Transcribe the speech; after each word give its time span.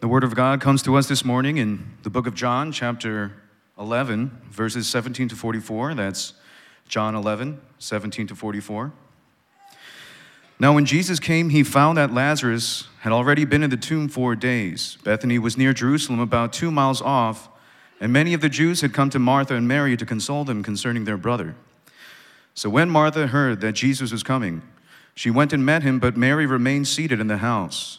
The 0.00 0.08
Word 0.08 0.24
of 0.24 0.34
God 0.34 0.62
comes 0.62 0.82
to 0.84 0.96
us 0.96 1.08
this 1.08 1.26
morning 1.26 1.58
in 1.58 1.86
the 2.04 2.08
book 2.08 2.26
of 2.26 2.34
John, 2.34 2.72
chapter 2.72 3.32
11, 3.78 4.30
verses 4.50 4.86
17 4.86 5.28
to 5.28 5.36
44. 5.36 5.92
That's 5.94 6.32
John 6.88 7.14
11, 7.14 7.60
17 7.78 8.28
to 8.28 8.34
44. 8.34 8.92
Now, 10.58 10.74
when 10.74 10.86
Jesus 10.86 11.20
came, 11.20 11.50
he 11.50 11.62
found 11.62 11.98
that 11.98 12.14
Lazarus 12.14 12.88
had 13.00 13.12
already 13.12 13.44
been 13.44 13.62
in 13.62 13.68
the 13.68 13.76
tomb 13.76 14.08
four 14.08 14.34
days. 14.34 14.96
Bethany 15.04 15.38
was 15.38 15.58
near 15.58 15.74
Jerusalem, 15.74 16.18
about 16.18 16.54
two 16.54 16.70
miles 16.70 17.02
off, 17.02 17.50
and 18.00 18.10
many 18.10 18.32
of 18.32 18.40
the 18.40 18.48
Jews 18.48 18.80
had 18.80 18.94
come 18.94 19.10
to 19.10 19.18
Martha 19.18 19.54
and 19.54 19.68
Mary 19.68 19.98
to 19.98 20.06
console 20.06 20.44
them 20.44 20.62
concerning 20.62 21.04
their 21.04 21.18
brother. 21.18 21.56
So 22.54 22.70
when 22.70 22.88
Martha 22.88 23.26
heard 23.26 23.60
that 23.60 23.72
Jesus 23.72 24.12
was 24.12 24.22
coming, 24.22 24.62
she 25.14 25.28
went 25.30 25.52
and 25.52 25.66
met 25.66 25.82
him, 25.82 25.98
but 25.98 26.16
Mary 26.16 26.46
remained 26.46 26.88
seated 26.88 27.20
in 27.20 27.26
the 27.26 27.36
house. 27.36 27.98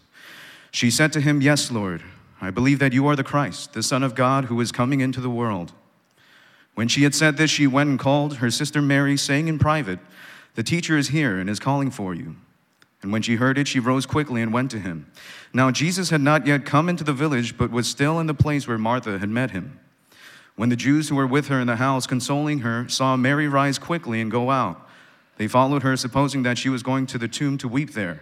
She 0.71 0.89
said 0.89 1.13
to 1.13 1.21
him, 1.21 1.41
Yes, 1.41 1.69
Lord, 1.69 2.01
I 2.39 2.49
believe 2.49 2.79
that 2.79 2.93
you 2.93 3.05
are 3.07 3.15
the 3.15 3.23
Christ, 3.23 3.73
the 3.73 3.83
Son 3.83 4.03
of 4.03 4.15
God, 4.15 4.45
who 4.45 4.59
is 4.61 4.71
coming 4.71 5.01
into 5.01 5.21
the 5.21 5.29
world. 5.29 5.73
When 6.73 6.87
she 6.87 7.03
had 7.03 7.13
said 7.13 7.37
this, 7.37 7.51
she 7.51 7.67
went 7.67 7.89
and 7.89 7.99
called 7.99 8.37
her 8.37 8.49
sister 8.49 8.81
Mary, 8.81 9.17
saying 9.17 9.47
in 9.47 9.59
private, 9.59 9.99
The 10.55 10.63
teacher 10.63 10.97
is 10.97 11.09
here 11.09 11.37
and 11.37 11.49
is 11.49 11.59
calling 11.59 11.91
for 11.91 12.15
you. 12.15 12.37
And 13.01 13.11
when 13.11 13.21
she 13.21 13.35
heard 13.35 13.57
it, 13.57 13.67
she 13.67 13.79
rose 13.79 14.05
quickly 14.05 14.41
and 14.41 14.53
went 14.53 14.71
to 14.71 14.79
him. 14.79 15.11
Now 15.53 15.71
Jesus 15.71 16.09
had 16.11 16.21
not 16.21 16.47
yet 16.47 16.65
come 16.65 16.87
into 16.87 17.03
the 17.03 17.13
village, 17.13 17.57
but 17.57 17.71
was 17.71 17.87
still 17.87 18.19
in 18.19 18.27
the 18.27 18.33
place 18.33 18.67
where 18.67 18.77
Martha 18.77 19.19
had 19.19 19.29
met 19.29 19.51
him. 19.51 19.79
When 20.55 20.69
the 20.69 20.75
Jews 20.75 21.09
who 21.09 21.15
were 21.15 21.27
with 21.27 21.47
her 21.47 21.59
in 21.59 21.67
the 21.67 21.77
house, 21.77 22.05
consoling 22.05 22.59
her, 22.59 22.87
saw 22.87 23.15
Mary 23.15 23.47
rise 23.47 23.79
quickly 23.79 24.21
and 24.21 24.29
go 24.29 24.51
out, 24.51 24.87
they 25.37 25.47
followed 25.47 25.81
her, 25.81 25.97
supposing 25.97 26.43
that 26.43 26.57
she 26.57 26.69
was 26.69 26.83
going 26.83 27.07
to 27.07 27.17
the 27.17 27.27
tomb 27.27 27.57
to 27.59 27.67
weep 27.67 27.93
there. 27.93 28.21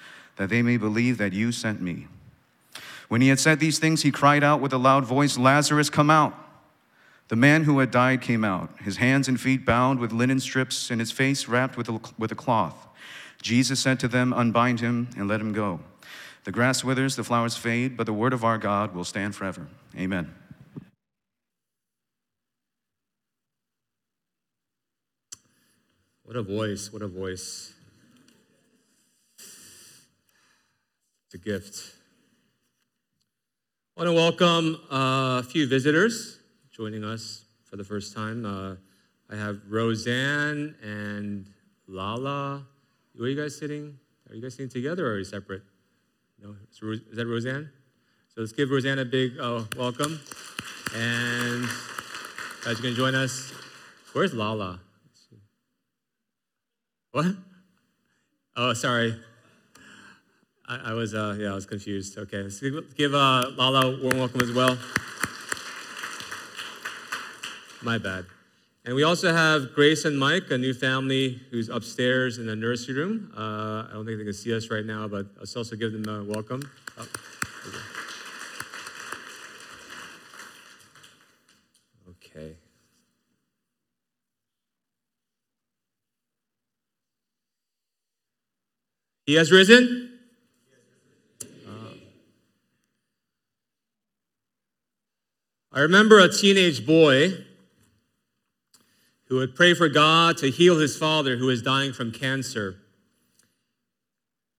that 0.37 0.49
they 0.49 0.61
may 0.61 0.77
believe 0.77 1.17
that 1.17 1.33
you 1.33 1.51
sent 1.51 1.81
me. 1.81 2.07
When 3.07 3.21
he 3.21 3.27
had 3.27 3.39
said 3.39 3.59
these 3.59 3.79
things, 3.79 4.03
he 4.03 4.11
cried 4.11 4.43
out 4.43 4.61
with 4.61 4.73
a 4.73 4.77
loud 4.77 5.05
voice, 5.05 5.37
Lazarus, 5.37 5.89
come 5.89 6.09
out. 6.09 6.33
The 7.27 7.35
man 7.35 7.63
who 7.63 7.79
had 7.79 7.91
died 7.91 8.21
came 8.21 8.43
out, 8.43 8.69
his 8.81 8.97
hands 8.97 9.27
and 9.27 9.39
feet 9.39 9.65
bound 9.65 9.99
with 9.99 10.11
linen 10.11 10.39
strips, 10.39 10.89
and 10.89 10.99
his 10.99 11.11
face 11.11 11.47
wrapped 11.47 11.77
with 11.77 11.89
a, 11.89 11.99
with 12.17 12.31
a 12.31 12.35
cloth. 12.35 12.87
Jesus 13.41 13.79
said 13.79 13.99
to 14.01 14.07
them, 14.07 14.33
Unbind 14.33 14.79
him 14.79 15.09
and 15.17 15.27
let 15.27 15.41
him 15.41 15.53
go. 15.53 15.79
The 16.43 16.51
grass 16.51 16.83
withers, 16.83 17.15
the 17.15 17.23
flowers 17.23 17.55
fade, 17.55 17.95
but 17.95 18.05
the 18.05 18.13
word 18.13 18.33
of 18.33 18.43
our 18.43 18.57
God 18.57 18.93
will 18.95 19.03
stand 19.03 19.35
forever. 19.35 19.67
Amen. 19.97 20.33
What 26.23 26.35
a 26.35 26.43
voice, 26.43 26.91
what 26.93 27.01
a 27.01 27.07
voice. 27.07 27.73
A 31.33 31.37
gift. 31.37 31.93
I 33.95 34.01
want 34.01 34.09
to 34.09 34.13
welcome 34.13 34.81
uh, 34.91 35.39
a 35.39 35.43
few 35.43 35.65
visitors 35.65 36.39
joining 36.75 37.05
us 37.05 37.45
for 37.63 37.77
the 37.77 37.85
first 37.85 38.13
time. 38.13 38.45
Uh, 38.45 38.75
I 39.33 39.37
have 39.37 39.61
Roseanne 39.69 40.75
and 40.83 41.45
Lala. 41.87 42.65
Where 43.15 43.27
are 43.27 43.29
you 43.29 43.41
guys 43.41 43.57
sitting? 43.57 43.97
Are 44.29 44.35
you 44.35 44.41
guys 44.41 44.55
sitting 44.55 44.67
together 44.67 45.07
or 45.07 45.11
are 45.11 45.17
you 45.19 45.23
separate? 45.23 45.61
No, 46.43 46.53
is 46.69 46.99
that 47.13 47.25
Roseanne? 47.25 47.69
So 48.35 48.41
let's 48.41 48.51
give 48.51 48.69
Roseanne 48.69 48.99
a 48.99 49.05
big 49.05 49.39
uh, 49.39 49.63
welcome. 49.77 50.19
And 50.93 51.63
guys 52.65 52.81
going 52.81 52.93
to 52.93 52.97
join 52.97 53.15
us. 53.15 53.53
Where's 54.11 54.33
Lala? 54.33 54.81
What? 57.13 57.27
Oh, 58.57 58.73
sorry. 58.73 59.15
I, 60.71 60.91
I 60.91 60.93
was, 60.93 61.13
uh, 61.13 61.35
yeah, 61.37 61.51
I 61.51 61.55
was 61.55 61.65
confused. 61.65 62.17
Okay, 62.17 62.43
let's 62.43 62.61
give 62.95 63.13
uh, 63.13 63.51
Lala 63.57 63.87
a 63.87 64.01
warm 64.01 64.19
welcome 64.19 64.39
as 64.39 64.53
well. 64.53 64.77
My 67.81 67.97
bad. 67.97 68.25
And 68.85 68.95
we 68.95 69.03
also 69.03 69.33
have 69.33 69.73
Grace 69.75 70.05
and 70.05 70.17
Mike, 70.17 70.49
a 70.49 70.57
new 70.57 70.73
family 70.73 71.41
who's 71.51 71.67
upstairs 71.67 72.37
in 72.37 72.45
the 72.45 72.55
nursery 72.55 72.95
room. 72.95 73.33
Uh, 73.35 73.85
I 73.89 73.89
don't 73.91 74.05
think 74.05 74.17
they 74.17 74.23
can 74.23 74.33
see 74.33 74.55
us 74.55 74.69
right 74.71 74.85
now, 74.85 75.09
but 75.09 75.25
let's 75.37 75.57
also 75.57 75.75
give 75.75 75.91
them 75.91 76.07
a 76.07 76.23
welcome. 76.23 76.61
Oh, 76.97 77.05
okay. 82.11 82.55
He 89.25 89.33
has 89.33 89.51
risen. 89.51 90.10
I 95.73 95.79
remember 95.79 96.19
a 96.19 96.31
teenage 96.31 96.85
boy 96.85 97.45
who 99.27 99.37
would 99.37 99.55
pray 99.55 99.73
for 99.73 99.87
God 99.87 100.37
to 100.39 100.51
heal 100.51 100.77
his 100.77 100.97
father 100.97 101.37
who 101.37 101.45
was 101.45 101.61
dying 101.61 101.93
from 101.93 102.11
cancer. 102.11 102.75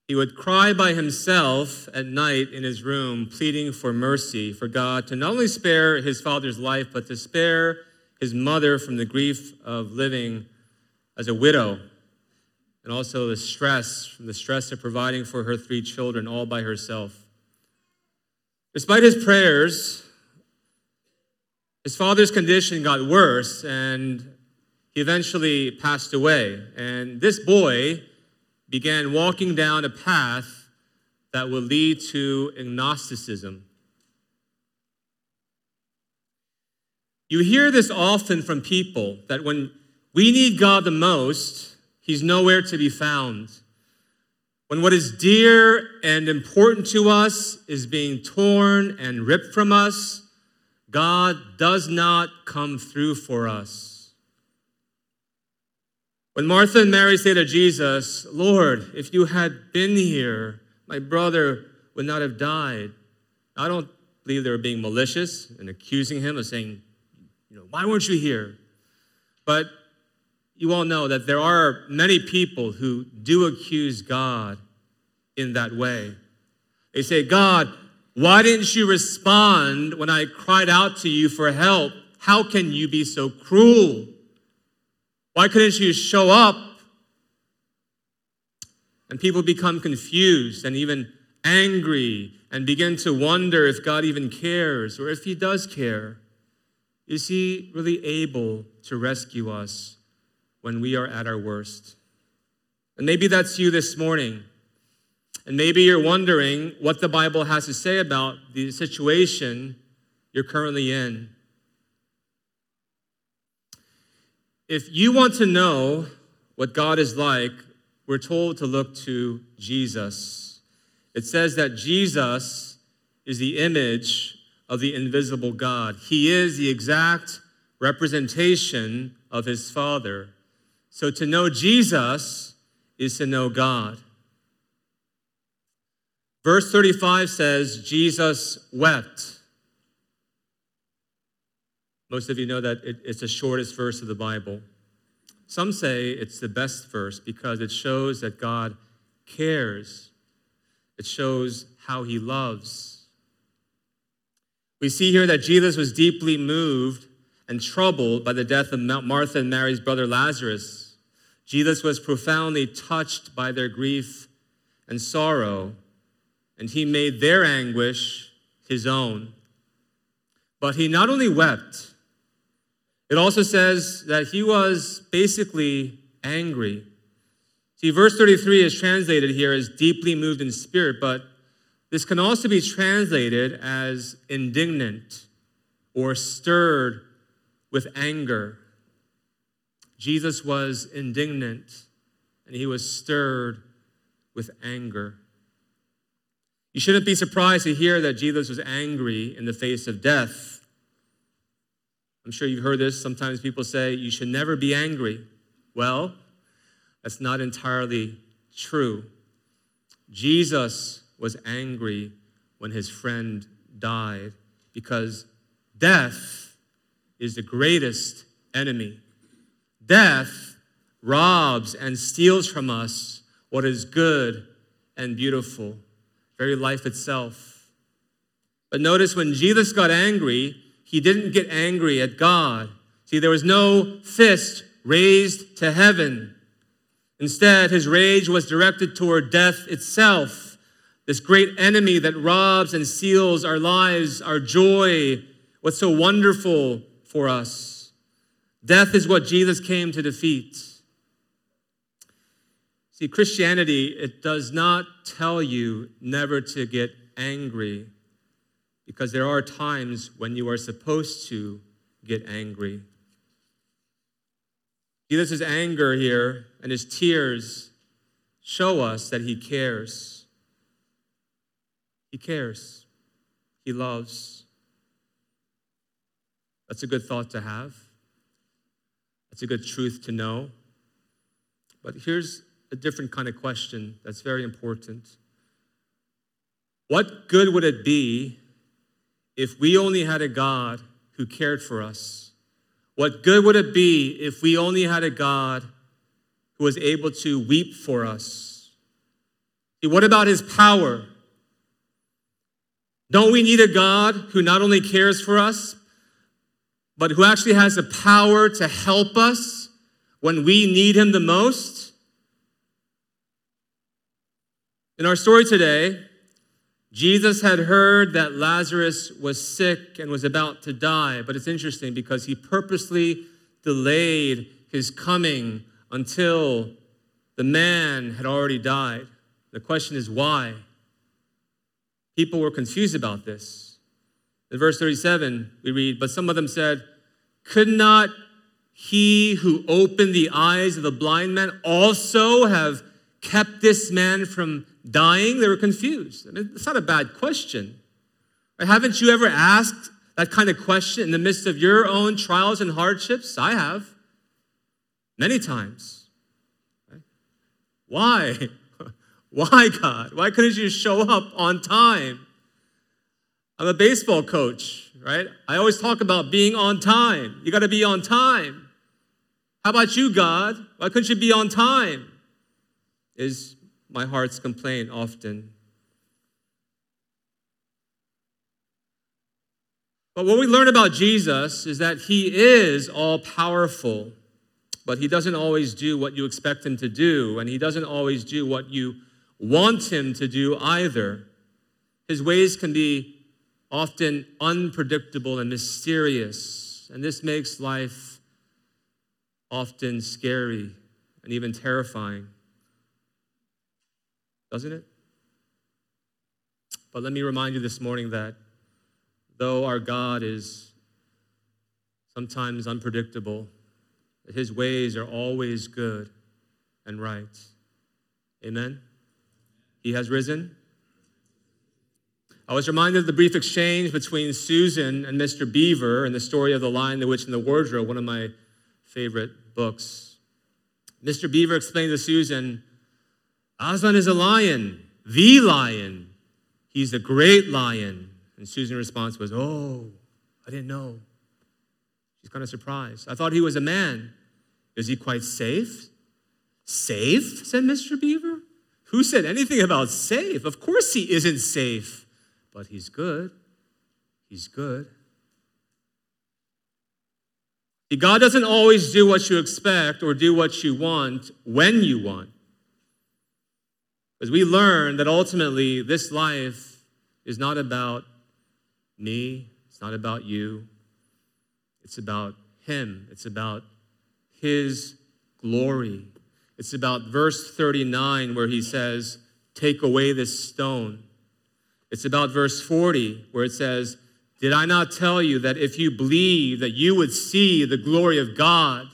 He 0.09 0.15
would 0.15 0.35
cry 0.35 0.73
by 0.73 0.95
himself 0.95 1.87
at 1.95 2.07
night 2.07 2.49
in 2.53 2.63
his 2.63 2.83
room, 2.83 3.27
pleading 3.27 3.73
for 3.73 3.93
mercy 3.93 4.55
for 4.55 4.69
God 4.69 5.07
to 5.09 5.17
not 5.17 5.33
only 5.33 5.49
spare 5.49 6.01
his 6.01 6.23
father's 6.23 6.59
life, 6.59 6.87
but 6.91 7.07
to 7.09 7.17
spare 7.17 7.81
his 8.19 8.33
mother 8.33 8.79
from 8.79 8.97
the 8.97 9.05
grief 9.05 9.53
of 9.65 9.93
living 9.93 10.47
as 11.19 11.29
a 11.29 11.35
widow 11.35 11.79
and 12.85 12.93
also 12.93 13.29
the 13.29 13.37
stress 13.37 14.07
from 14.07 14.27
the 14.27 14.35
stress 14.35 14.73
of 14.73 14.81
providing 14.81 15.27
for 15.27 15.45
her 15.45 15.59
three 15.59 15.83
children 15.83 16.27
all 16.27 16.47
by 16.47 16.63
herself. 16.63 17.27
Despite 18.73 19.03
his 19.03 19.23
prayers, 19.23 20.05
his 21.85 21.97
father's 21.97 22.31
condition 22.31 22.83
got 22.83 23.09
worse 23.09 23.65
and 23.65 24.35
he 24.93 25.01
eventually 25.01 25.71
passed 25.71 26.15
away. 26.15 26.63
And 26.77 27.21
this 27.21 27.41
boy 27.41 28.03
began 28.69 29.13
walking 29.13 29.55
down 29.55 29.85
a 29.85 29.91
path 29.91 30.69
that 31.33 31.49
would 31.49 31.65
lead 31.65 32.01
to 32.11 32.53
agnosticism. 32.59 33.65
You 37.29 37.41
hear 37.41 37.71
this 37.71 37.91
often 37.91 38.43
from 38.43 38.61
people 38.61 39.17
that 39.29 39.43
when 39.43 39.73
we 40.15 40.31
need 40.31 40.61
God 40.61 40.85
the 40.85 40.91
most, 40.91 41.77
he's 42.01 42.23
nowhere 42.23 42.61
to 42.63 42.77
be 42.77 42.91
found. 42.91 43.49
when 44.69 44.81
what 44.81 44.93
is 44.95 45.13
dear 45.13 45.87
and 46.03 46.29
important 46.29 46.87
to 46.87 47.09
us 47.11 47.59
is 47.69 47.87
being 47.87 48.23
torn 48.23 48.97
and 48.99 49.27
ripped 49.27 49.53
from 49.53 49.71
us, 49.71 50.22
God 50.93 51.37
does 51.59 51.89
not 51.89 52.29
come 52.45 52.79
through 52.79 53.17
for 53.17 53.49
us. 53.49 54.13
When 56.35 56.47
Martha 56.47 56.83
and 56.83 56.91
Mary 56.91 57.17
say 57.17 57.35
to 57.35 57.45
Jesus, 57.45 58.27
Lord, 58.31 58.93
if 58.95 59.13
you 59.13 59.27
had 59.27 59.73
been 59.73 59.97
here, 59.97 60.61
my 60.87 60.99
brother 60.99 61.65
would 61.95 62.07
not 62.07 62.23
have 62.23 62.39
died. 62.39 62.93
I 63.57 63.69
don't 63.69 63.89
believe 64.25 64.45
they 64.45 64.51
were 64.51 64.59
being 64.59 64.81
malicious 64.81 65.51
and 65.59 65.69
accusing 65.69 66.23
him 66.23 66.37
of 66.37 66.47
saying, 66.47 66.81
you 67.51 67.57
know, 67.57 67.65
why 67.71 67.85
weren't 67.85 68.09
you 68.09 68.19
here? 68.19 68.57
But 69.45 69.67
you 70.55 70.73
all 70.73 70.85
know 70.85 71.09
that 71.09 71.27
there 71.27 71.41
are 71.41 71.85
many 71.89 72.19
people 72.19 72.73
who 72.73 73.05
do 73.05 73.47
accuse 73.47 74.01
God 74.01 74.59
in 75.37 75.55
that 75.55 75.73
way. 75.73 76.17
They 76.95 77.03
say, 77.03 77.25
God, 77.25 77.69
why 78.15 78.43
didn't 78.43 78.75
you 78.75 78.89
respond 78.89 79.95
when 79.95 80.11
I 80.11 80.27
cried 80.27 80.69
out 80.69 80.99
to 80.99 81.09
you 81.09 81.29
for 81.29 81.53
help? 81.53 81.93
How 82.19 82.49
can 82.49 82.73
you 82.73 82.89
be 82.89 83.05
so 83.05 83.31
cruel? 83.31 84.07
Why 85.35 85.49
couldn't 85.49 85.81
you 85.81 85.93
show 85.93 86.31
up? 86.31 86.57
And 89.09 89.19
people 89.19 89.43
become 89.43 89.81
confused 89.81 90.65
and 90.65 90.77
even 90.77 91.13
angry 91.45 92.35
and 92.51 92.67
begin 92.67 92.97
to 92.97 93.19
wonder 93.19 93.67
if 93.67 93.85
God 93.85 94.05
even 94.05 94.31
cares 94.31 95.01
or 95.01 95.09
if 95.09 95.25
He 95.25 95.35
does 95.35 95.67
care. 95.67 96.19
Is 97.07 97.29
He 97.29 97.71
really 97.75 98.05
able 98.05 98.65
to 98.85 98.97
rescue 98.97 99.51
us 99.51 99.97
when 100.63 100.81
we 100.81 100.97
are 100.97 101.07
at 101.07 101.27
our 101.27 101.39
worst. 101.39 101.97
And 102.97 103.05
maybe 103.05 103.27
that's 103.27 103.59
you 103.59 103.71
this 103.71 103.97
morning. 103.97 104.45
And 105.47 105.57
maybe 105.57 105.83
you're 105.83 106.03
wondering 106.03 106.73
what 106.81 107.01
the 107.01 107.09
Bible 107.09 107.45
has 107.45 107.67
to 107.67 107.75
say 107.75 107.99
about 107.99 108.37
the 108.55 108.71
situation 108.71 109.77
you're 110.33 110.45
currently 110.45 110.93
in. 110.93 111.31
If 114.69 114.89
you 114.91 115.13
want 115.13 115.35
to 115.35 115.47
know 115.47 116.07
what 116.55 116.73
God 116.73 116.99
is 116.99 117.17
like, 117.17 117.53
we're 118.07 118.19
told 118.19 118.59
to 118.59 118.67
look 118.67 118.95
to 118.97 119.41
Jesus. 119.59 120.61
It 121.15 121.25
says 121.25 121.57
that 121.57 121.77
Jesus 121.77 122.79
is 123.27 123.39
the 123.39 123.59
image 123.59 124.39
of 124.69 124.81
the 124.81 124.95
invisible 124.95 125.53
God, 125.53 125.97
He 126.09 126.31
is 126.33 126.57
the 126.57 126.71
exact 126.71 127.41
representation 127.81 129.17
of 129.31 129.45
His 129.45 129.71
Father. 129.71 130.31
So 130.89 131.11
to 131.11 131.27
know 131.27 131.51
Jesus 131.51 132.55
is 132.97 133.19
to 133.19 133.27
know 133.27 133.49
God. 133.49 133.99
Verse 136.45 136.73
35 136.73 137.31
says, 137.31 137.83
Jesus 137.85 138.69
wept. 138.73 139.41
Most 142.11 142.29
of 142.29 142.39
you 142.39 142.47
know 142.47 142.61
that 142.61 142.79
it's 142.83 143.21
the 143.21 143.29
shortest 143.29 143.77
verse 143.77 144.03
of 144.03 144.09
the 144.09 144.15
Bible. 144.15 144.61
Some 145.47 145.73
say 145.73 146.11
it's 146.11 146.41
the 146.41 146.49
best 146.49 146.91
verse 146.91 147.21
because 147.21 147.61
it 147.61 147.71
shows 147.71 148.21
that 148.23 148.41
God 148.41 148.77
cares, 149.27 150.11
it 150.99 151.07
shows 151.07 151.67
how 151.87 152.03
he 152.03 152.19
loves. 152.19 153.07
We 154.81 154.89
see 154.89 155.13
here 155.13 155.27
that 155.27 155.39
Jesus 155.39 155.77
was 155.77 155.93
deeply 155.93 156.37
moved 156.37 157.07
and 157.49 157.61
troubled 157.61 158.25
by 158.25 158.33
the 158.33 158.45
death 158.45 158.73
of 158.73 158.81
Martha 158.81 159.39
and 159.39 159.49
Mary's 159.49 159.79
brother 159.79 160.07
Lazarus. 160.07 160.97
Jesus 161.47 161.83
was 161.83 162.01
profoundly 162.01 162.67
touched 162.67 163.35
by 163.37 163.53
their 163.53 163.69
grief 163.69 164.27
and 164.89 165.01
sorrow, 165.01 165.75
and 166.63 166.71
he 166.71 166.85
made 166.85 167.21
their 167.21 167.45
anguish 167.45 168.31
his 168.69 168.87
own. 168.87 169.33
But 170.61 170.77
he 170.77 170.87
not 170.87 171.11
only 171.11 171.29
wept, 171.29 171.93
it 173.11 173.19
also 173.19 173.43
says 173.43 174.05
that 174.07 174.29
he 174.29 174.45
was 174.45 175.03
basically 175.11 175.99
angry. 176.23 176.87
See, 177.75 177.91
verse 177.91 178.17
33 178.17 178.63
is 178.63 178.79
translated 178.79 179.31
here 179.31 179.53
as 179.53 179.71
deeply 179.71 180.15
moved 180.15 180.41
in 180.41 180.53
spirit, 180.53 180.99
but 181.01 181.23
this 181.91 182.05
can 182.05 182.21
also 182.21 182.49
be 182.49 182.61
translated 182.61 183.59
as 183.61 184.15
indignant 184.29 185.27
or 185.97 186.15
stirred 186.15 187.01
with 187.73 187.89
anger. 187.97 188.57
Jesus 189.99 190.45
was 190.45 190.87
indignant 190.95 191.87
and 192.47 192.55
he 192.55 192.67
was 192.67 192.89
stirred 192.89 193.65
with 194.33 194.53
anger. 194.63 195.17
You 196.73 196.81
shouldn't 196.81 197.05
be 197.05 197.15
surprised 197.15 197.65
to 197.65 197.75
hear 197.75 198.01
that 198.01 198.15
Jesus 198.15 198.49
was 198.49 198.61
angry 198.61 199.37
in 199.37 199.45
the 199.45 199.53
face 199.53 199.87
of 199.87 200.01
death. 200.01 200.61
I'm 202.25 202.31
sure 202.31 202.49
you've 202.49 202.63
heard 202.63 202.79
this. 202.79 203.01
Sometimes 203.03 203.41
people 203.41 203.65
say, 203.65 203.93
you 203.93 204.11
should 204.11 204.29
never 204.29 204.57
be 204.57 204.75
angry. 204.75 205.27
Well, 205.75 206.15
that's 207.03 207.21
not 207.21 207.41
entirely 207.41 208.19
true. 208.57 209.05
Jesus 210.11 211.03
was 211.19 211.37
angry 211.45 212.13
when 212.59 212.71
his 212.71 212.89
friend 212.89 213.47
died 213.79 214.33
because 214.73 215.27
death 215.77 216.57
is 217.19 217.35
the 217.35 217.43
greatest 217.43 218.25
enemy 218.55 219.01
Death 219.85 220.57
robs 221.03 221.75
and 221.75 221.99
steals 221.99 222.49
from 222.49 222.71
us 222.71 223.23
what 223.51 223.65
is 223.65 223.85
good 223.85 224.47
and 224.97 225.17
beautiful, 225.17 225.77
very 226.43 226.57
life 226.57 226.87
itself. 226.87 227.69
But 228.69 228.81
notice 228.81 229.15
when 229.15 229.33
Jesus 229.33 229.73
got 229.73 229.93
angry, 229.93 230.57
he 230.83 230.99
didn't 231.01 231.33
get 231.33 231.49
angry 231.49 232.03
at 232.03 232.19
God. 232.19 232.69
See, 233.05 233.21
there 233.21 233.31
was 233.31 233.45
no 233.45 234.01
fist 234.01 234.65
raised 234.85 235.57
to 235.59 235.71
heaven. 235.71 236.35
Instead, 237.21 237.71
his 237.71 237.87
rage 237.87 238.29
was 238.29 238.49
directed 238.49 238.97
toward 238.97 239.31
death 239.31 239.69
itself, 239.69 240.59
this 241.07 241.21
great 241.21 241.51
enemy 241.59 242.01
that 242.01 242.17
robs 242.17 242.75
and 242.75 242.89
seals 242.89 243.45
our 243.45 243.61
lives, 243.61 244.21
our 244.21 244.41
joy, 244.41 245.23
what's 245.61 245.79
so 245.79 245.91
wonderful 245.91 246.83
for 247.05 247.29
us. 247.29 247.93
Death 248.65 248.97
is 248.97 249.07
what 249.07 249.27
Jesus 249.27 249.61
came 249.61 249.93
to 249.93 250.03
defeat. 250.03 250.57
See, 253.03 253.09
Christianity, 253.09 253.87
it 253.87 254.23
does 254.23 254.53
not 254.53 254.87
tell 255.05 255.43
you 255.43 255.89
never 256.01 256.41
to 256.41 256.67
get 256.67 256.93
angry 257.17 257.89
because 258.87 259.11
there 259.11 259.27
are 259.27 259.43
times 259.43 260.13
when 260.19 260.37
you 260.37 260.49
are 260.49 260.57
supposed 260.57 261.29
to 261.31 261.61
get 262.07 262.29
angry. 262.29 262.81
Jesus' 265.11 265.43
anger 265.43 265.95
here 265.95 266.47
and 266.63 266.71
his 266.71 266.85
tears 266.85 267.73
show 268.41 268.81
us 268.81 269.11
that 269.11 269.23
he 269.23 269.35
cares. 269.35 270.27
He 272.13 272.19
cares. 272.19 272.87
He 273.65 273.73
loves. 273.73 274.45
That's 276.69 276.85
a 276.85 276.87
good 276.87 277.03
thought 277.03 277.31
to 277.31 277.41
have. 277.41 277.75
That's 279.33 279.43
a 279.43 279.49
good 279.49 279.67
truth 279.67 280.03
to 280.05 280.13
know. 280.13 280.51
But 281.83 281.97
here's 281.97 282.43
a 282.73 282.77
different 282.77 283.13
kind 283.13 283.29
of 283.29 283.41
question 283.41 283.99
that's 284.03 284.23
very 284.23 284.43
important. 284.43 285.17
What 286.89 287.29
good 287.29 287.53
would 287.53 287.65
it 287.65 287.85
be 287.85 288.41
if 289.37 289.61
we 289.61 289.77
only 289.77 290.05
had 290.05 290.23
a 290.23 290.29
God 290.29 290.81
who 291.13 291.27
cared 291.27 291.63
for 291.63 291.83
us? 291.83 292.33
What 292.95 293.23
good 293.23 293.45
would 293.45 293.57
it 293.57 293.75
be 293.75 294.17
if 294.21 294.43
we 294.43 294.57
only 294.57 294.85
had 294.85 295.05
a 295.05 295.11
God 295.11 295.65
who 296.55 296.65
was 296.65 296.79
able 296.79 297.11
to 297.11 297.47
weep 297.47 297.75
for 297.75 298.07
us? 298.07 298.71
What 299.83 300.05
about 300.05 300.27
his 300.27 300.41
power? 300.41 301.07
Don't 303.11 303.33
we 303.33 303.43
need 303.43 303.61
a 303.61 303.69
God 303.69 304.15
who 304.15 304.41
not 304.41 304.63
only 304.63 304.81
cares 304.81 305.21
for 305.21 305.39
us, 305.39 305.77
but 306.97 307.11
who 307.11 307.25
actually 307.25 307.55
has 307.55 307.75
the 307.75 307.83
power 307.83 308.49
to 308.49 308.69
help 308.69 309.17
us 309.17 309.69
when 310.21 310.45
we 310.45 310.73
need 310.73 310.97
him 310.97 311.13
the 311.13 311.21
most. 311.21 311.92
In 314.99 315.07
our 315.07 315.17
story 315.17 315.45
today, 315.45 316.05
Jesus 316.93 317.41
had 317.41 317.61
heard 317.61 318.13
that 318.13 318.33
Lazarus 318.33 319.11
was 319.11 319.47
sick 319.47 319.99
and 319.99 320.11
was 320.11 320.25
about 320.25 320.63
to 320.63 320.73
die, 320.75 321.23
but 321.23 321.35
it's 321.35 321.47
interesting 321.47 321.95
because 321.95 322.27
he 322.27 322.35
purposely 322.35 323.25
delayed 323.63 324.49
his 324.71 324.91
coming 324.91 325.65
until 325.91 326.71
the 327.37 327.45
man 327.45 328.13
had 328.13 328.27
already 328.27 328.59
died. 328.59 329.07
The 329.53 329.61
question 329.61 329.97
is 329.97 330.11
why? 330.11 330.55
People 332.15 332.41
were 332.41 332.51
confused 332.51 332.95
about 332.95 333.25
this. 333.25 333.79
In 334.51 334.59
verse 334.59 334.79
37, 334.79 335.51
we 335.63 335.71
read, 335.71 335.99
But 335.99 336.11
some 336.11 336.29
of 336.29 336.37
them 336.37 336.49
said, 336.49 336.83
Could 337.45 337.69
not 337.69 338.11
he 338.75 339.37
who 339.37 339.65
opened 339.67 340.15
the 340.15 340.29
eyes 340.33 340.77
of 340.77 340.83
the 340.83 340.91
blind 340.91 341.35
man 341.35 341.61
also 341.65 342.47
have 342.47 342.83
kept 343.23 343.63
this 343.63 343.91
man 343.91 344.27
from 344.27 344.67
dying? 344.89 345.41
They 345.41 345.49
were 345.49 345.57
confused. 345.57 346.29
I 346.29 346.33
mean, 346.33 346.51
it's 346.55 346.67
not 346.67 346.77
a 346.77 346.83
bad 346.83 347.15
question. 347.15 347.79
Right? 348.59 348.69
Haven't 348.69 349.01
you 349.01 349.11
ever 349.11 349.27
asked 349.27 349.91
that 350.17 350.31
kind 350.31 350.49
of 350.49 350.63
question 350.63 351.05
in 351.05 351.11
the 351.11 351.19
midst 351.19 351.47
of 351.47 351.57
your 351.57 351.87
own 351.87 352.17
trials 352.17 352.61
and 352.61 352.73
hardships? 352.73 353.39
I 353.39 353.53
have. 353.53 353.87
Many 355.17 355.39
times. 355.39 356.09
Right? 356.91 357.03
Why? 357.89 358.49
Why, 359.31 359.69
God? 359.81 360.13
Why 360.15 360.31
couldn't 360.31 360.57
you 360.57 360.69
show 360.69 361.01
up 361.01 361.33
on 361.37 361.63
time? 361.63 362.27
I'm 363.59 363.67
a 363.67 363.75
baseball 363.75 364.23
coach, 364.23 364.91
right? 365.01 365.27
I 365.49 365.57
always 365.57 365.81
talk 365.81 366.01
about 366.01 366.31
being 366.31 366.55
on 366.55 366.81
time. 366.81 367.41
You 367.45 367.53
got 367.53 367.61
to 367.61 367.69
be 367.69 367.85
on 367.85 368.03
time. 368.03 368.69
How 369.65 369.71
about 369.71 369.97
you, 369.97 370.13
God? 370.13 370.57
Why 370.79 370.89
couldn't 370.89 371.09
you 371.09 371.17
be 371.17 371.33
on 371.33 371.49
time? 371.49 372.12
Is 373.23 373.55
my 373.89 374.05
heart's 374.05 374.41
complaint 374.41 374.91
often. 374.91 375.53
But 380.17 380.27
what 380.27 380.41
we 380.41 380.47
learn 380.47 380.67
about 380.67 380.93
Jesus 380.93 381.65
is 381.67 381.79
that 381.79 381.99
he 381.99 382.35
is 382.35 382.89
all 382.89 383.21
powerful, 383.21 384.11
but 384.85 384.99
he 384.99 385.07
doesn't 385.07 385.37
always 385.37 385.73
do 385.73 385.97
what 385.97 386.17
you 386.17 386.25
expect 386.25 386.67
him 386.67 386.77
to 386.79 386.89
do, 386.89 387.39
and 387.39 387.49
he 387.49 387.59
doesn't 387.59 387.85
always 387.85 388.25
do 388.25 388.45
what 388.45 388.71
you 388.71 388.95
want 389.39 389.93
him 389.93 390.13
to 390.15 390.27
do 390.27 390.59
either. 390.59 391.29
His 392.09 392.23
ways 392.23 392.57
can 392.57 392.73
be 392.73 393.21
often 393.71 394.27
unpredictable 394.41 395.39
and 395.39 395.49
mysterious, 395.49 396.91
and 396.93 397.05
this 397.05 397.23
makes 397.23 397.61
life 397.61 398.19
often 399.49 400.01
scary 400.01 400.75
and 401.23 401.33
even 401.33 401.53
terrifying. 401.53 402.27
Doesn't 404.53 404.71
it? 404.71 404.85
But 406.93 407.03
let 407.03 407.15
me 407.15 407.23
remind 407.23 407.55
you 407.55 407.61
this 407.61 407.81
morning 407.81 408.11
that 408.11 408.35
though 409.39 409.65
our 409.65 409.79
God 409.79 410.23
is 410.23 410.73
sometimes 412.13 412.67
unpredictable, 412.67 413.49
his 414.35 414.53
ways 414.53 414.95
are 414.95 415.07
always 415.07 415.69
good 415.69 416.11
and 416.85 417.01
right. 417.01 417.35
Amen? 418.45 418.83
He 419.83 419.95
has 419.95 420.11
risen. 420.11 420.55
I 422.47 422.53
was 422.53 422.69
reminded 422.69 423.01
of 423.01 423.07
the 423.07 423.15
brief 423.15 423.35
exchange 423.35 423.91
between 423.91 424.35
Susan 424.35 425.07
and 425.07 425.19
Mr. 425.19 425.51
Beaver 425.51 426.05
in 426.05 426.13
the 426.13 426.21
story 426.21 426.53
of 426.53 426.61
The 426.61 426.69
Lion, 426.69 427.01
the 427.01 427.07
Witch, 427.07 427.25
and 427.25 427.33
the 427.33 427.39
Wardrobe, 427.39 427.89
one 427.89 427.97
of 427.97 428.05
my 428.05 428.29
favorite 428.85 429.55
books. 429.55 430.19
Mr. 431.03 431.33
Beaver 431.33 431.57
explained 431.57 431.91
to 431.91 431.97
Susan, 431.97 432.63
Aslan 433.63 433.95
is 433.95 434.07
a 434.07 434.15
lion, 434.15 434.83
the 435.07 435.41
lion. 435.41 436.11
He's 436.69 436.93
a 436.93 436.99
great 436.99 437.49
lion. 437.49 438.11
And 438.37 438.49
Susan's 438.49 438.77
response 438.77 439.19
was, 439.19 439.33
Oh, 439.33 439.91
I 440.47 440.51
didn't 440.51 440.67
know. 440.67 440.99
She's 442.21 442.29
kind 442.29 442.43
of 442.43 442.49
surprised. 442.49 443.09
I 443.09 443.15
thought 443.15 443.33
he 443.33 443.41
was 443.41 443.57
a 443.57 443.61
man. 443.61 444.13
Is 444.77 444.87
he 444.87 444.97
quite 444.97 445.23
safe? 445.23 445.89
Safe? 446.65 447.47
said 447.47 447.65
Mr. 447.65 448.01
Beaver. 448.01 448.41
Who 448.85 449.05
said 449.05 449.25
anything 449.25 449.61
about 449.61 449.89
safe? 449.89 450.45
Of 450.45 450.61
course 450.61 450.93
he 450.93 451.13
isn't 451.13 451.39
safe, 451.39 452.07
but 452.53 452.67
he's 452.67 452.89
good. 452.89 453.31
He's 454.29 454.49
good. 454.49 454.87
See, 457.91 457.97
God 457.97 458.21
doesn't 458.21 458.45
always 458.45 458.93
do 458.93 459.07
what 459.07 459.29
you 459.31 459.39
expect 459.39 460.03
or 460.03 460.15
do 460.15 460.35
what 460.35 460.65
you 460.65 460.75
want 460.75 461.31
when 461.45 461.83
you 461.83 462.03
want. 462.03 462.31
As 464.23 464.31
we 464.31 464.45
learn 464.45 464.99
that 464.99 465.09
ultimately 465.09 465.83
this 465.83 466.13
life 466.13 466.85
is 467.25 467.39
not 467.39 467.59
about 467.59 468.05
me, 468.97 469.51
it's 469.69 469.81
not 469.81 469.95
about 469.95 470.23
you, 470.23 470.69
it's 471.83 471.99
about 471.99 472.35
Him, 472.61 473.09
it's 473.11 473.27
about 473.27 473.65
His 474.41 474.95
glory. 475.41 476.07
It's 476.57 476.73
about 476.73 477.09
verse 477.09 477.57
39 477.57 478.37
where 478.37 478.47
He 478.47 478.63
says, 478.63 479.19
Take 479.57 479.83
away 479.83 480.13
this 480.13 480.49
stone. 480.49 481.03
It's 481.91 482.05
about 482.05 482.31
verse 482.31 482.63
40 482.63 483.27
where 483.33 483.43
it 483.43 483.51
says, 483.53 483.97
Did 484.41 484.53
I 484.53 484.67
not 484.67 484.93
tell 484.93 485.21
you 485.21 485.41
that 485.41 485.59
if 485.59 485.81
you 485.81 485.91
believe 485.91 486.61
that 486.61 486.71
you 486.71 486.95
would 486.95 487.13
see 487.13 487.65
the 487.65 487.77
glory 487.77 488.21
of 488.21 488.39
God? 488.39 488.87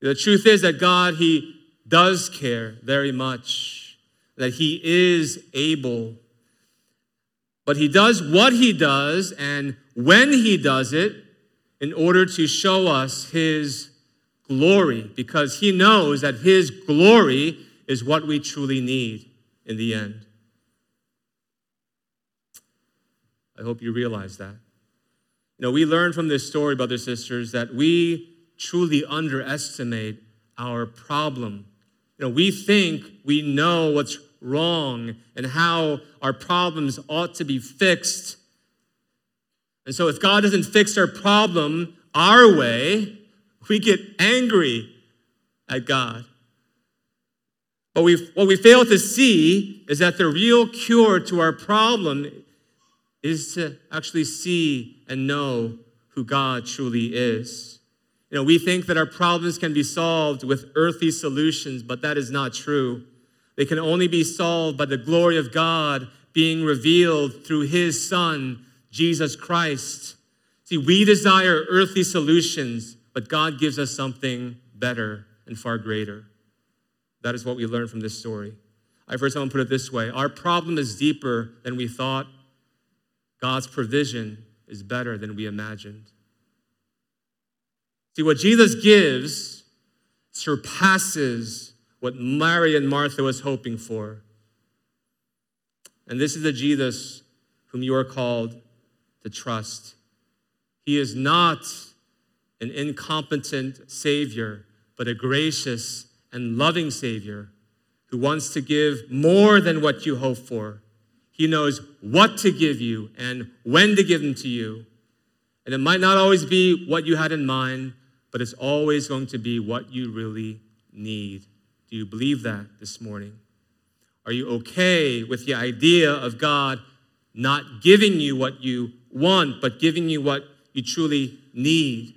The 0.00 0.16
truth 0.16 0.46
is 0.46 0.62
that 0.62 0.80
God, 0.80 1.14
He 1.14 1.59
does 1.90 2.30
care 2.30 2.76
very 2.82 3.12
much, 3.12 3.98
that 4.36 4.54
He 4.54 4.80
is 4.82 5.44
able 5.52 6.14
but 7.70 7.76
he 7.76 7.86
does 7.86 8.20
what 8.20 8.52
he 8.52 8.72
does 8.72 9.30
and 9.30 9.76
when 9.94 10.32
he 10.32 10.56
does 10.56 10.92
it 10.92 11.14
in 11.80 11.92
order 11.92 12.26
to 12.26 12.48
show 12.48 12.88
us 12.88 13.30
his 13.30 13.90
glory, 14.48 15.08
because 15.14 15.60
he 15.60 15.70
knows 15.70 16.22
that 16.22 16.40
his 16.40 16.72
glory 16.72 17.58
is 17.86 18.02
what 18.02 18.26
we 18.26 18.40
truly 18.40 18.80
need 18.80 19.30
in 19.64 19.76
the 19.76 19.94
end. 19.94 20.26
I 23.56 23.62
hope 23.62 23.80
you 23.80 23.92
realize 23.92 24.36
that. 24.38 24.56
You 25.58 25.62
know, 25.62 25.70
we 25.70 25.84
learn 25.84 26.12
from 26.12 26.26
this 26.26 26.44
story, 26.48 26.74
brothers 26.74 27.06
and 27.06 27.16
sisters, 27.16 27.52
that 27.52 27.72
we 27.72 28.34
truly 28.58 29.04
underestimate 29.04 30.20
our 30.58 30.86
problem. 30.86 31.66
You 32.20 32.26
know, 32.28 32.34
we 32.34 32.50
think 32.50 33.06
we 33.24 33.40
know 33.40 33.92
what's 33.92 34.18
wrong 34.42 35.16
and 35.34 35.46
how 35.46 36.00
our 36.20 36.34
problems 36.34 37.00
ought 37.08 37.34
to 37.36 37.44
be 37.44 37.58
fixed. 37.58 38.36
And 39.86 39.94
so, 39.94 40.06
if 40.08 40.20
God 40.20 40.42
doesn't 40.42 40.64
fix 40.64 40.98
our 40.98 41.06
problem 41.06 41.96
our 42.14 42.54
way, 42.54 43.16
we 43.70 43.78
get 43.78 44.00
angry 44.18 44.94
at 45.66 45.86
God. 45.86 46.26
But 47.94 48.02
what 48.02 48.46
we 48.46 48.56
fail 48.56 48.84
to 48.84 48.98
see 48.98 49.86
is 49.88 50.00
that 50.00 50.18
the 50.18 50.26
real 50.26 50.68
cure 50.68 51.20
to 51.20 51.40
our 51.40 51.52
problem 51.52 52.44
is 53.22 53.54
to 53.54 53.78
actually 53.90 54.24
see 54.24 55.02
and 55.08 55.26
know 55.26 55.78
who 56.10 56.24
God 56.24 56.66
truly 56.66 57.14
is. 57.14 57.79
You 58.30 58.38
know, 58.38 58.44
we 58.44 58.58
think 58.58 58.86
that 58.86 58.96
our 58.96 59.06
problems 59.06 59.58
can 59.58 59.74
be 59.74 59.82
solved 59.82 60.44
with 60.44 60.70
earthly 60.76 61.10
solutions, 61.10 61.82
but 61.82 62.00
that 62.02 62.16
is 62.16 62.30
not 62.30 62.54
true. 62.54 63.04
They 63.56 63.64
can 63.64 63.78
only 63.78 64.06
be 64.06 64.22
solved 64.22 64.78
by 64.78 64.84
the 64.84 64.96
glory 64.96 65.36
of 65.36 65.52
God 65.52 66.08
being 66.32 66.64
revealed 66.64 67.44
through 67.44 67.62
His 67.62 68.08
Son, 68.08 68.64
Jesus 68.90 69.34
Christ. 69.34 70.16
See, 70.64 70.78
we 70.78 71.04
desire 71.04 71.64
earthly 71.68 72.04
solutions, 72.04 72.96
but 73.12 73.28
God 73.28 73.58
gives 73.58 73.78
us 73.78 73.90
something 73.90 74.56
better 74.74 75.26
and 75.46 75.58
far 75.58 75.78
greater. 75.78 76.24
That 77.22 77.34
is 77.34 77.44
what 77.44 77.56
we 77.56 77.66
learn 77.66 77.88
from 77.88 78.00
this 78.00 78.18
story. 78.18 78.54
I've 79.08 79.20
heard 79.20 79.32
someone 79.32 79.50
put 79.50 79.60
it 79.60 79.68
this 79.68 79.90
way 79.92 80.08
Our 80.08 80.28
problem 80.28 80.78
is 80.78 80.96
deeper 80.96 81.50
than 81.64 81.76
we 81.76 81.88
thought, 81.88 82.26
God's 83.40 83.66
provision 83.66 84.44
is 84.68 84.84
better 84.84 85.18
than 85.18 85.34
we 85.34 85.46
imagined. 85.46 86.12
See, 88.16 88.22
what 88.22 88.38
Jesus 88.38 88.74
gives 88.74 89.64
surpasses 90.32 91.74
what 92.00 92.16
Mary 92.16 92.76
and 92.76 92.88
Martha 92.88 93.22
was 93.22 93.40
hoping 93.40 93.76
for. 93.76 94.22
And 96.08 96.20
this 96.20 96.34
is 96.34 96.42
the 96.42 96.52
Jesus 96.52 97.22
whom 97.66 97.82
you 97.82 97.94
are 97.94 98.04
called 98.04 98.60
to 99.22 99.30
trust. 99.30 99.94
He 100.84 100.98
is 100.98 101.14
not 101.14 101.62
an 102.60 102.70
incompetent 102.70 103.90
Savior, 103.90 104.64
but 104.96 105.06
a 105.08 105.14
gracious 105.14 106.06
and 106.32 106.56
loving 106.56 106.90
Savior 106.90 107.50
who 108.06 108.18
wants 108.18 108.52
to 108.54 108.60
give 108.60 109.10
more 109.10 109.60
than 109.60 109.82
what 109.82 110.04
you 110.04 110.16
hope 110.16 110.38
for. 110.38 110.82
He 111.30 111.46
knows 111.46 111.80
what 112.00 112.38
to 112.38 112.50
give 112.50 112.80
you 112.80 113.10
and 113.16 113.50
when 113.62 113.94
to 113.96 114.02
give 114.02 114.20
them 114.20 114.34
to 114.36 114.48
you. 114.48 114.84
And 115.64 115.74
it 115.74 115.78
might 115.78 116.00
not 116.00 116.16
always 116.18 116.44
be 116.44 116.86
what 116.88 117.06
you 117.06 117.16
had 117.16 117.30
in 117.30 117.46
mind, 117.46 117.92
but 118.30 118.40
it's 118.40 118.52
always 118.54 119.08
going 119.08 119.26
to 119.28 119.38
be 119.38 119.58
what 119.58 119.92
you 119.92 120.10
really 120.12 120.60
need. 120.92 121.46
Do 121.90 121.96
you 121.96 122.06
believe 122.06 122.42
that 122.42 122.66
this 122.78 123.00
morning? 123.00 123.38
Are 124.26 124.32
you 124.32 124.48
okay 124.50 125.24
with 125.24 125.46
the 125.46 125.54
idea 125.54 126.12
of 126.12 126.38
God 126.38 126.78
not 127.34 127.82
giving 127.82 128.20
you 128.20 128.36
what 128.36 128.62
you 128.62 128.92
want, 129.10 129.60
but 129.60 129.80
giving 129.80 130.08
you 130.08 130.20
what 130.20 130.44
you 130.72 130.82
truly 130.82 131.38
need? 131.52 132.14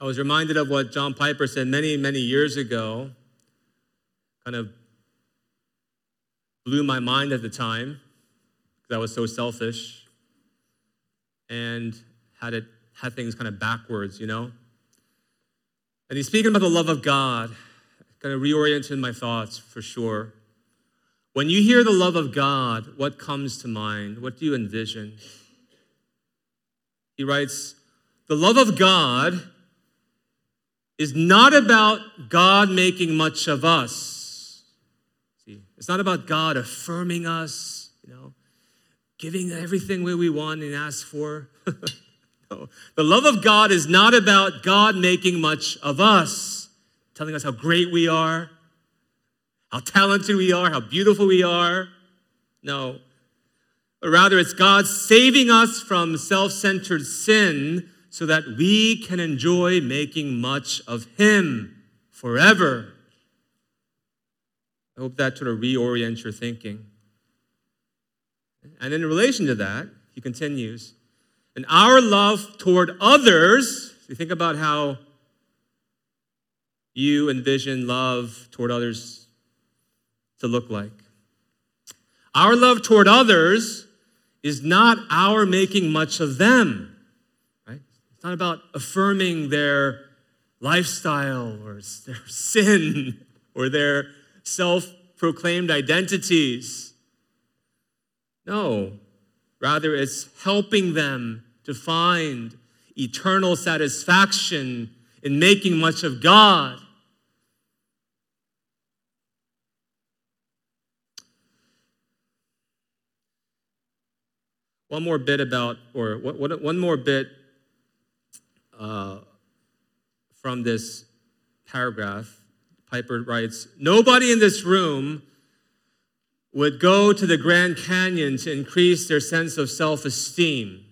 I 0.00 0.04
was 0.04 0.18
reminded 0.18 0.56
of 0.56 0.68
what 0.68 0.92
John 0.92 1.14
Piper 1.14 1.46
said 1.46 1.66
many, 1.66 1.96
many 1.96 2.18
years 2.18 2.56
ago. 2.56 3.10
Kind 4.44 4.56
of 4.56 4.68
blew 6.66 6.82
my 6.82 6.98
mind 6.98 7.32
at 7.32 7.40
the 7.40 7.48
time 7.48 8.00
because 8.82 8.94
I 8.94 8.98
was 8.98 9.14
so 9.14 9.24
selfish 9.24 10.06
and 11.48 11.94
had 12.44 12.54
it 12.54 12.64
had 13.00 13.14
things 13.14 13.34
kind 13.34 13.48
of 13.48 13.58
backwards, 13.58 14.20
you 14.20 14.26
know. 14.26 14.50
And 16.08 16.16
he's 16.16 16.26
speaking 16.26 16.50
about 16.50 16.60
the 16.60 16.68
love 16.68 16.88
of 16.88 17.02
God. 17.02 17.50
Kind 18.20 18.34
of 18.34 18.40
reoriented 18.40 18.98
my 18.98 19.12
thoughts 19.12 19.58
for 19.58 19.82
sure. 19.82 20.34
When 21.32 21.50
you 21.50 21.62
hear 21.62 21.82
the 21.82 21.90
love 21.90 22.14
of 22.14 22.34
God, 22.34 22.96
what 22.96 23.18
comes 23.18 23.58
to 23.62 23.68
mind? 23.68 24.18
What 24.18 24.38
do 24.38 24.44
you 24.44 24.54
envision? 24.54 25.16
He 27.16 27.24
writes, 27.24 27.74
The 28.28 28.36
love 28.36 28.56
of 28.56 28.78
God 28.78 29.50
is 30.98 31.14
not 31.14 31.52
about 31.52 31.98
God 32.28 32.70
making 32.70 33.16
much 33.16 33.48
of 33.48 33.64
us. 33.64 34.62
See, 35.44 35.60
it's 35.76 35.88
not 35.88 36.00
about 36.00 36.26
God 36.26 36.56
affirming 36.56 37.26
us, 37.26 37.90
you 38.06 38.14
know, 38.14 38.32
giving 39.18 39.50
everything 39.50 40.04
we 40.04 40.30
want 40.30 40.62
and 40.62 40.74
ask 40.74 41.04
for. 41.06 41.48
no. 42.54 42.68
The 42.94 43.04
love 43.04 43.24
of 43.24 43.42
God 43.42 43.70
is 43.70 43.86
not 43.86 44.14
about 44.14 44.62
God 44.62 44.96
making 44.96 45.40
much 45.40 45.76
of 45.82 46.00
us, 46.00 46.68
telling 47.14 47.34
us 47.34 47.42
how 47.42 47.50
great 47.50 47.92
we 47.92 48.08
are, 48.08 48.50
how 49.70 49.80
talented 49.80 50.36
we 50.36 50.52
are, 50.52 50.70
how 50.70 50.80
beautiful 50.80 51.26
we 51.26 51.42
are. 51.42 51.88
No. 52.62 52.98
But 54.00 54.10
rather, 54.10 54.38
it's 54.38 54.52
God 54.52 54.86
saving 54.86 55.50
us 55.50 55.80
from 55.80 56.16
self 56.16 56.52
centered 56.52 57.06
sin 57.06 57.88
so 58.10 58.26
that 58.26 58.44
we 58.58 59.02
can 59.02 59.18
enjoy 59.18 59.80
making 59.80 60.40
much 60.40 60.80
of 60.86 61.06
Him 61.16 61.82
forever. 62.10 62.92
I 64.96 65.00
hope 65.00 65.16
that 65.16 65.36
sort 65.36 65.50
of 65.50 65.58
reorients 65.58 66.22
your 66.22 66.32
thinking. 66.32 66.86
And 68.80 68.94
in 68.94 69.04
relation 69.04 69.46
to 69.46 69.54
that, 69.56 69.88
he 70.12 70.20
continues, 70.20 70.94
and 71.56 71.64
our 71.68 72.00
love 72.00 72.58
toward 72.58 72.96
others, 73.00 73.94
you 74.08 74.14
think 74.14 74.30
about 74.30 74.56
how 74.56 74.98
you 76.94 77.30
envision 77.30 77.86
love 77.86 78.48
toward 78.50 78.70
others 78.70 79.26
to 80.40 80.48
look 80.48 80.70
like. 80.70 80.92
Our 82.34 82.56
love 82.56 82.82
toward 82.82 83.08
others 83.08 83.86
is 84.42 84.62
not 84.62 84.98
our 85.10 85.46
making 85.46 85.90
much 85.90 86.20
of 86.20 86.38
them 86.38 86.94
right? 87.66 87.80
It's 88.14 88.24
not 88.24 88.32
about 88.32 88.60
affirming 88.74 89.50
their 89.50 90.00
lifestyle 90.60 91.58
or 91.64 91.80
their 92.06 92.16
sin 92.26 93.20
or 93.54 93.68
their 93.68 94.06
self 94.42 94.86
proclaimed 95.16 95.70
identities. 95.70 96.92
No, 98.46 98.92
rather, 99.60 99.94
it's 99.94 100.28
helping 100.42 100.94
them 100.94 101.43
to 101.64 101.74
find 101.74 102.56
eternal 102.96 103.56
satisfaction 103.56 104.90
in 105.22 105.38
making 105.38 105.76
much 105.76 106.02
of 106.02 106.22
God. 106.22 106.78
One 114.88 115.02
more 115.02 115.18
bit 115.18 115.40
about, 115.40 115.76
or 115.92 116.18
one 116.18 116.78
more 116.78 116.96
bit 116.96 117.28
uh, 118.78 119.18
from 120.40 120.62
this 120.62 121.04
paragraph. 121.66 122.36
Piper 122.90 123.22
writes 123.22 123.66
Nobody 123.76 124.30
in 124.30 124.38
this 124.38 124.62
room 124.62 125.22
would 126.52 126.78
go 126.78 127.12
to 127.12 127.26
the 127.26 127.36
Grand 127.36 127.76
Canyon 127.76 128.36
to 128.38 128.52
increase 128.52 129.08
their 129.08 129.18
sense 129.18 129.58
of 129.58 129.68
self 129.68 130.04
esteem. 130.04 130.83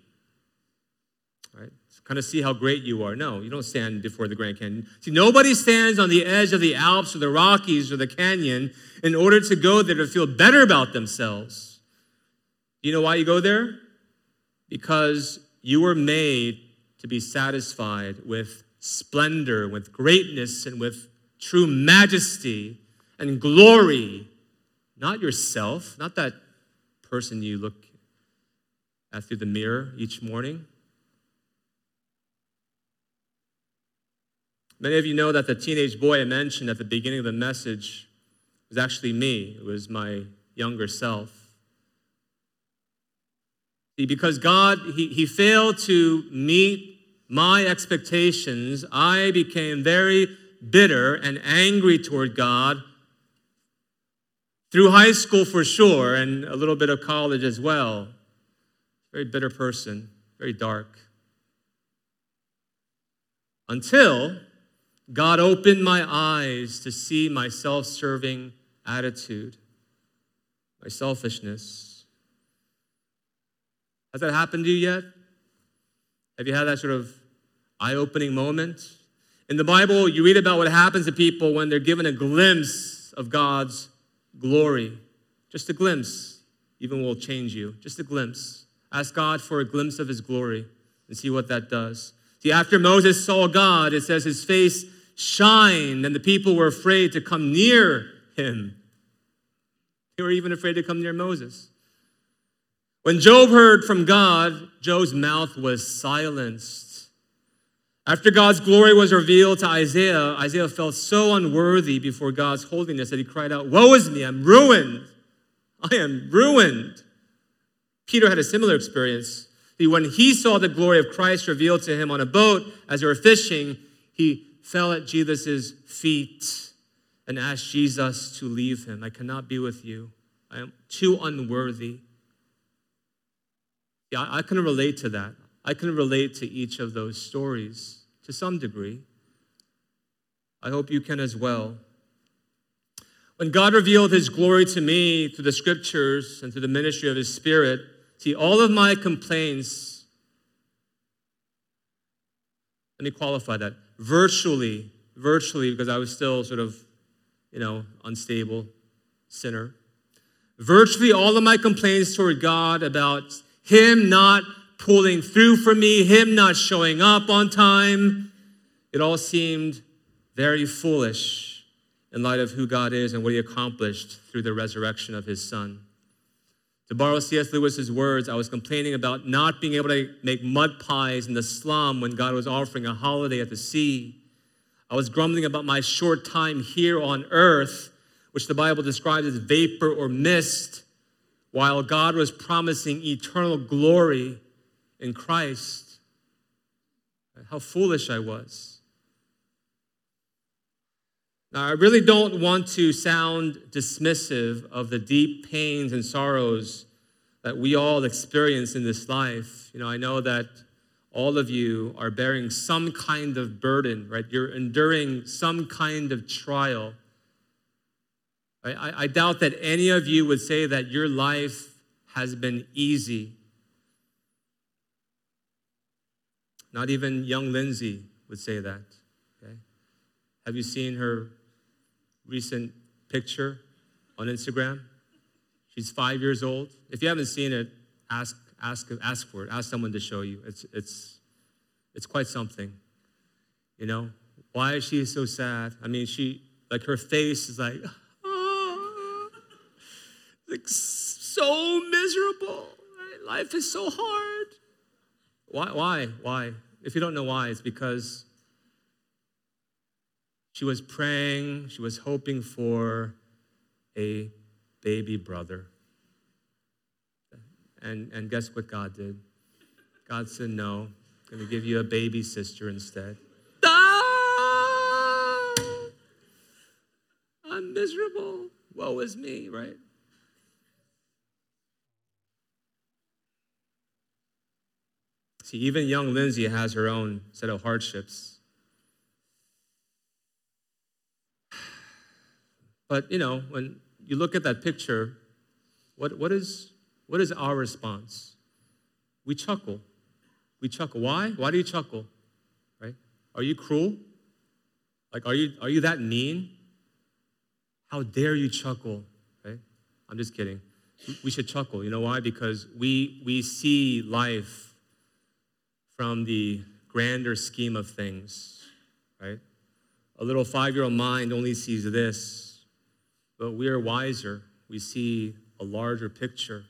Kind 2.12 2.18
of 2.18 2.26
see 2.26 2.42
how 2.42 2.52
great 2.52 2.82
you 2.82 3.02
are. 3.04 3.16
No, 3.16 3.40
you 3.40 3.48
don't 3.48 3.62
stand 3.62 4.02
before 4.02 4.28
the 4.28 4.34
Grand 4.34 4.58
Canyon. 4.58 4.86
See, 5.00 5.10
nobody 5.10 5.54
stands 5.54 5.98
on 5.98 6.10
the 6.10 6.26
edge 6.26 6.52
of 6.52 6.60
the 6.60 6.74
Alps 6.74 7.16
or 7.16 7.20
the 7.20 7.30
Rockies 7.30 7.90
or 7.90 7.96
the 7.96 8.06
canyon 8.06 8.70
in 9.02 9.14
order 9.14 9.40
to 9.40 9.56
go 9.56 9.80
there 9.80 9.94
to 9.94 10.06
feel 10.06 10.26
better 10.26 10.60
about 10.60 10.92
themselves. 10.92 11.80
Do 12.82 12.90
you 12.90 12.94
know 12.94 13.00
why 13.00 13.14
you 13.14 13.24
go 13.24 13.40
there? 13.40 13.78
Because 14.68 15.40
you 15.62 15.80
were 15.80 15.94
made 15.94 16.60
to 16.98 17.08
be 17.08 17.18
satisfied 17.18 18.16
with 18.26 18.62
splendor, 18.78 19.66
with 19.66 19.90
greatness, 19.90 20.66
and 20.66 20.78
with 20.78 21.08
true 21.40 21.66
majesty 21.66 22.78
and 23.18 23.40
glory. 23.40 24.28
Not 24.98 25.20
yourself, 25.20 25.96
not 25.98 26.14
that 26.16 26.34
person 27.00 27.42
you 27.42 27.56
look 27.56 27.86
at 29.14 29.24
through 29.24 29.38
the 29.38 29.46
mirror 29.46 29.94
each 29.96 30.20
morning. 30.20 30.66
Many 34.82 34.98
of 34.98 35.06
you 35.06 35.14
know 35.14 35.30
that 35.30 35.46
the 35.46 35.54
teenage 35.54 36.00
boy 36.00 36.20
I 36.20 36.24
mentioned 36.24 36.68
at 36.68 36.76
the 36.76 36.84
beginning 36.84 37.20
of 37.20 37.24
the 37.24 37.32
message 37.32 38.08
was 38.68 38.76
actually 38.76 39.12
me. 39.12 39.56
It 39.56 39.64
was 39.64 39.88
my 39.88 40.24
younger 40.56 40.88
self. 40.88 41.30
See, 43.96 44.06
because 44.06 44.38
God, 44.38 44.80
he, 44.96 45.06
he 45.06 45.24
failed 45.24 45.78
to 45.84 46.24
meet 46.32 46.98
my 47.28 47.64
expectations, 47.64 48.84
I 48.90 49.30
became 49.30 49.84
very 49.84 50.26
bitter 50.68 51.14
and 51.14 51.40
angry 51.44 51.96
toward 51.96 52.34
God 52.34 52.78
through 54.72 54.90
high 54.90 55.12
school 55.12 55.44
for 55.44 55.62
sure, 55.62 56.16
and 56.16 56.44
a 56.44 56.56
little 56.56 56.76
bit 56.76 56.90
of 56.90 57.00
college 57.00 57.44
as 57.44 57.60
well. 57.60 58.08
Very 59.12 59.26
bitter 59.26 59.50
person, 59.50 60.10
very 60.38 60.52
dark. 60.52 60.98
Until 63.68 64.40
God 65.10 65.40
opened 65.40 65.82
my 65.82 66.04
eyes 66.06 66.80
to 66.80 66.92
see 66.92 67.28
my 67.28 67.48
self 67.48 67.86
serving 67.86 68.52
attitude, 68.84 69.56
my 70.82 70.88
selfishness. 70.88 72.04
Has 74.12 74.20
that 74.20 74.32
happened 74.32 74.64
to 74.64 74.70
you 74.70 74.76
yet? 74.76 75.04
Have 76.36 76.46
you 76.46 76.54
had 76.54 76.64
that 76.64 76.78
sort 76.78 76.92
of 76.92 77.14
eye 77.82 77.94
opening 77.94 78.32
moment. 78.32 78.80
In 79.48 79.56
the 79.56 79.64
Bible, 79.64 80.08
you 80.08 80.24
read 80.24 80.36
about 80.36 80.56
what 80.56 80.70
happens 80.70 81.04
to 81.06 81.12
people 81.12 81.52
when 81.52 81.68
they're 81.68 81.80
given 81.80 82.06
a 82.06 82.12
glimpse 82.12 83.12
of 83.16 83.28
God's 83.28 83.88
glory. 84.38 84.96
Just 85.50 85.68
a 85.68 85.72
glimpse, 85.72 86.38
even 86.78 87.02
will 87.02 87.16
change 87.16 87.54
you. 87.54 87.74
Just 87.80 87.98
a 87.98 88.04
glimpse. 88.04 88.66
Ask 88.92 89.14
God 89.14 89.42
for 89.42 89.58
a 89.58 89.64
glimpse 89.64 89.98
of 89.98 90.06
his 90.06 90.20
glory 90.20 90.64
and 91.08 91.16
see 91.16 91.28
what 91.28 91.48
that 91.48 91.68
does. 91.68 92.12
See, 92.38 92.52
after 92.52 92.78
Moses 92.78 93.26
saw 93.26 93.48
God, 93.48 93.92
it 93.92 94.02
says 94.02 94.24
his 94.24 94.44
face 94.44 94.84
shined, 95.14 96.04
and 96.04 96.14
the 96.14 96.20
people 96.20 96.56
were 96.56 96.66
afraid 96.66 97.12
to 97.12 97.20
come 97.20 97.52
near 97.52 98.06
him. 98.36 98.76
They 100.16 100.22
were 100.22 100.30
even 100.30 100.52
afraid 100.52 100.74
to 100.74 100.82
come 100.82 101.02
near 101.02 101.12
Moses. 101.12 101.68
When 103.02 103.18
Job 103.18 103.50
heard 103.50 103.84
from 103.84 104.04
God, 104.04 104.68
Job's 104.80 105.12
mouth 105.12 105.56
was 105.56 106.00
silenced. 106.00 107.08
After 108.06 108.30
God's 108.30 108.60
glory 108.60 108.94
was 108.94 109.12
revealed 109.12 109.60
to 109.60 109.66
Isaiah, 109.66 110.34
Isaiah 110.34 110.68
felt 110.68 110.94
so 110.94 111.34
unworthy 111.34 111.98
before 111.98 112.32
God's 112.32 112.64
holiness 112.64 113.10
that 113.10 113.18
he 113.18 113.24
cried 113.24 113.52
out, 113.52 113.68
Woe 113.68 113.94
is 113.94 114.10
me, 114.10 114.24
I'm 114.24 114.44
ruined. 114.44 115.06
I 115.82 115.96
am 115.96 116.28
ruined. 116.30 117.02
Peter 118.06 118.28
had 118.28 118.38
a 118.38 118.44
similar 118.44 118.74
experience. 118.74 119.48
When 119.80 120.10
he 120.10 120.34
saw 120.34 120.58
the 120.58 120.68
glory 120.68 121.00
of 121.00 121.06
Christ 121.12 121.48
revealed 121.48 121.82
to 121.84 122.00
him 122.00 122.10
on 122.10 122.20
a 122.20 122.26
boat 122.26 122.62
as 122.88 123.00
they 123.00 123.06
were 123.06 123.16
fishing, 123.16 123.78
he 124.12 124.51
fell 124.62 124.92
at 124.92 125.06
Jesus' 125.06 125.72
feet 125.86 126.70
and 127.26 127.38
asked 127.38 127.70
Jesus 127.70 128.38
to 128.38 128.46
leave 128.46 128.86
him. 128.86 129.04
I 129.04 129.10
cannot 129.10 129.48
be 129.48 129.58
with 129.58 129.84
you. 129.84 130.12
I 130.50 130.58
am 130.58 130.72
too 130.88 131.18
unworthy. 131.20 132.00
Yeah, 134.10 134.26
I 134.28 134.42
can 134.42 134.58
relate 134.58 134.96
to 134.98 135.08
that. 135.10 135.34
I 135.64 135.74
can 135.74 135.94
relate 135.94 136.34
to 136.36 136.46
each 136.46 136.78
of 136.78 136.94
those 136.94 137.20
stories 137.20 138.04
to 138.24 138.32
some 138.32 138.58
degree. 138.58 139.02
I 140.62 140.70
hope 140.70 140.90
you 140.90 141.00
can 141.00 141.18
as 141.18 141.36
well. 141.36 141.76
When 143.36 143.50
God 143.50 143.74
revealed 143.74 144.12
his 144.12 144.28
glory 144.28 144.64
to 144.66 144.80
me 144.80 145.28
through 145.28 145.44
the 145.44 145.52
scriptures 145.52 146.42
and 146.42 146.52
through 146.52 146.62
the 146.62 146.68
ministry 146.68 147.08
of 147.08 147.16
his 147.16 147.32
spirit, 147.32 147.80
see, 148.18 148.34
all 148.34 148.60
of 148.60 148.70
my 148.70 148.94
complaints, 148.94 150.04
let 153.00 153.04
me 153.04 153.10
qualify 153.10 153.56
that, 153.56 153.74
virtually, 154.02 154.90
virtually, 155.16 155.70
because 155.70 155.88
I 155.88 155.96
was 155.96 156.14
still 156.14 156.42
sort 156.42 156.58
of, 156.58 156.76
you 157.52 157.60
know, 157.60 157.84
unstable 158.04 158.66
sinner. 159.28 159.74
Virtually 160.58 161.12
all 161.12 161.36
of 161.36 161.42
my 161.44 161.56
complaints 161.56 162.16
toward 162.16 162.40
God 162.40 162.82
about 162.82 163.32
him 163.62 164.08
not 164.08 164.42
pulling 164.78 165.22
through 165.22 165.56
for 165.58 165.74
me, 165.74 166.04
him 166.04 166.34
not 166.34 166.56
showing 166.56 167.00
up 167.00 167.30
on 167.30 167.48
time. 167.48 168.32
It 168.92 169.00
all 169.00 169.16
seemed 169.16 169.82
very 170.34 170.66
foolish 170.66 171.64
in 172.12 172.22
light 172.22 172.40
of 172.40 172.50
who 172.50 172.66
God 172.66 172.92
is 172.92 173.14
and 173.14 173.22
what 173.22 173.32
he 173.32 173.38
accomplished 173.38 174.20
through 174.30 174.42
the 174.42 174.52
resurrection 174.52 175.14
of 175.14 175.24
his 175.24 175.48
son. 175.48 175.80
To 176.92 176.96
borrow 176.96 177.20
C.S. 177.20 177.54
Lewis's 177.54 177.90
words, 177.90 178.28
I 178.28 178.34
was 178.34 178.50
complaining 178.50 178.92
about 178.92 179.26
not 179.26 179.62
being 179.62 179.72
able 179.72 179.88
to 179.88 180.14
make 180.22 180.44
mud 180.44 180.78
pies 180.78 181.26
in 181.26 181.32
the 181.32 181.42
slum 181.42 182.02
when 182.02 182.10
God 182.10 182.34
was 182.34 182.46
offering 182.46 182.84
a 182.84 182.92
holiday 182.92 183.40
at 183.40 183.48
the 183.48 183.56
sea. 183.56 184.20
I 184.90 184.94
was 184.94 185.08
grumbling 185.08 185.46
about 185.46 185.64
my 185.64 185.80
short 185.80 186.26
time 186.26 186.62
here 186.62 187.02
on 187.02 187.24
earth, 187.30 187.94
which 188.32 188.46
the 188.46 188.52
Bible 188.52 188.82
describes 188.82 189.26
as 189.26 189.36
vapor 189.36 189.90
or 189.90 190.10
mist, 190.10 190.82
while 191.50 191.82
God 191.82 192.14
was 192.14 192.30
promising 192.30 193.02
eternal 193.02 193.56
glory 193.56 194.38
in 195.00 195.14
Christ. 195.14 195.98
How 197.50 197.58
foolish 197.58 198.10
I 198.10 198.18
was. 198.18 198.71
Now, 201.52 201.66
I 201.66 201.72
really 201.72 202.00
don't 202.00 202.40
want 202.40 202.66
to 202.68 202.94
sound 202.94 203.58
dismissive 203.70 204.70
of 204.70 204.88
the 204.88 204.98
deep 204.98 205.50
pains 205.50 205.92
and 205.92 206.02
sorrows 206.02 206.86
that 207.42 207.58
we 207.58 207.76
all 207.76 208.04
experience 208.04 208.74
in 208.74 208.84
this 208.84 209.06
life. 209.06 209.70
You 209.74 209.80
know, 209.80 209.88
I 209.88 209.98
know 209.98 210.22
that 210.22 210.46
all 211.12 211.36
of 211.36 211.50
you 211.50 211.94
are 211.98 212.10
bearing 212.10 212.48
some 212.48 212.90
kind 212.90 213.36
of 213.36 213.60
burden, 213.60 214.08
right? 214.08 214.24
You're 214.30 214.54
enduring 214.54 215.26
some 215.26 215.66
kind 215.66 216.10
of 216.10 216.26
trial. 216.26 216.94
I, 218.64 219.02
I, 219.02 219.06
doubt 219.08 219.40
that 219.40 219.54
any 219.60 219.90
of 219.90 220.06
you 220.06 220.24
would 220.24 220.40
say 220.40 220.66
that 220.66 220.90
your 220.90 221.08
life 221.08 221.74
has 222.14 222.34
been 222.36 222.66
easy. 222.72 223.32
Not 226.72 226.88
even 226.88 227.24
young 227.24 227.52
Lindsay 227.52 228.04
would 228.28 228.38
say 228.38 228.60
that. 228.60 228.84
Okay? 229.42 229.56
Have 230.46 230.54
you 230.54 230.62
seen 230.62 230.96
her 230.96 231.32
recent 232.26 232.72
picture 233.08 233.58
on 234.18 234.26
Instagram? 234.26 234.80
She's 235.68 235.90
five 235.90 236.20
years 236.20 236.42
old. 236.42 236.68
If 236.90 237.02
you 237.02 237.08
haven't 237.08 237.26
seen 237.26 237.52
it, 237.52 237.68
ask 238.10 238.36
ask, 238.62 238.90
ask 239.02 239.28
for 239.28 239.44
it. 239.44 239.50
Ask 239.52 239.68
someone 239.68 239.92
to 239.92 240.00
show 240.00 240.22
you. 240.22 240.40
It's, 240.46 240.64
it's, 240.72 241.18
it's 241.94 242.06
quite 242.06 242.26
something. 242.26 242.72
You 243.78 243.86
know, 243.86 244.10
why 244.52 244.74
is 244.74 244.84
she 244.84 245.04
so 245.04 245.24
sad? 245.24 245.74
I 245.82 245.88
mean, 245.88 246.06
she, 246.06 246.42
like, 246.70 246.84
her 246.84 246.96
face 246.96 247.48
is 247.48 247.58
like, 247.58 247.82
oh, 248.24 249.28
like 250.48 250.68
so 250.68 251.80
miserable. 251.90 252.68
Life 253.26 253.54
is 253.54 253.72
so 253.72 253.90
hard. 253.90 254.46
Why? 255.46 255.66
Why? 255.72 256.06
Why? 256.22 256.52
If 256.82 256.94
you 256.94 257.00
don't 257.00 257.14
know 257.14 257.24
why, 257.24 257.48
it's 257.48 257.60
because 257.60 258.24
she 260.62 260.66
was 260.66 260.80
praying, 260.80 261.66
she 261.70 261.82
was 261.82 261.98
hoping 261.98 262.40
for 262.40 263.16
a 263.98 264.30
baby 264.80 265.16
brother. 265.16 265.66
And, 267.80 268.12
and 268.12 268.30
guess 268.30 268.54
what 268.54 268.68
God 268.68 268.94
did? 268.94 269.18
God 270.08 270.28
said, 270.28 270.50
No, 270.50 270.86
I'm 271.32 271.38
going 271.38 271.40
to 271.40 271.50
give 271.50 271.64
you 271.64 271.80
a 271.80 271.82
baby 271.82 272.22
sister 272.22 272.68
instead. 272.68 273.16
Ah! 273.64 275.52
I'm 277.50 277.74
miserable. 277.74 278.46
Woe 278.72 279.00
is 279.00 279.16
me, 279.16 279.48
right? 279.48 279.76
See, 285.42 285.58
even 285.58 285.88
young 285.88 286.14
Lindsay 286.14 286.46
has 286.46 286.74
her 286.74 286.86
own 286.86 287.22
set 287.32 287.50
of 287.50 287.64
hardships. 287.64 288.31
But, 292.92 293.10
you 293.10 293.16
know, 293.16 293.40
when 293.48 293.76
you 294.04 294.16
look 294.16 294.34
at 294.34 294.42
that 294.42 294.62
picture, 294.62 295.16
what, 295.96 296.18
what 296.18 296.30
is 296.30 296.72
what 297.06 297.22
is 297.22 297.32
our 297.32 297.56
response? 297.56 298.36
We 299.24 299.34
chuckle. 299.34 299.80
We 300.60 300.68
chuckle. 300.68 301.00
Why? 301.00 301.30
Why 301.30 301.50
do 301.50 301.56
you 301.56 301.62
chuckle? 301.64 302.04
Right? 302.78 302.94
Are 303.34 303.42
you 303.42 303.54
cruel? 303.54 303.96
Like, 305.10 305.24
are 305.24 305.32
you, 305.32 305.54
are 305.62 305.70
you 305.70 305.80
that 305.80 306.02
mean? 306.02 306.50
How 307.86 308.02
dare 308.02 308.34
you 308.34 308.50
chuckle? 308.50 309.04
Right? 309.42 309.58
I'm 310.10 310.18
just 310.18 310.36
kidding. 310.36 310.60
We 311.24 311.30
should 311.30 311.48
chuckle. 311.48 311.82
You 311.82 311.88
know 311.88 312.00
why? 312.00 312.20
Because 312.20 312.66
we, 312.78 313.22
we 313.24 313.40
see 313.40 314.02
life 314.02 314.74
from 315.96 316.26
the 316.26 316.62
grander 316.88 317.36
scheme 317.36 317.74
of 317.74 317.88
things, 317.88 318.62
right? 319.18 319.38
A 320.18 320.24
little 320.24 320.44
five 320.44 320.74
year 320.74 320.84
old 320.84 320.92
mind 320.92 321.32
only 321.32 321.54
sees 321.54 321.90
this, 321.90 322.51
but 323.42 323.54
we 323.54 323.66
are 323.66 323.80
wiser. 323.80 324.40
We 324.68 324.78
see 324.78 325.34
a 325.58 325.64
larger 325.64 326.08
picture. 326.08 326.64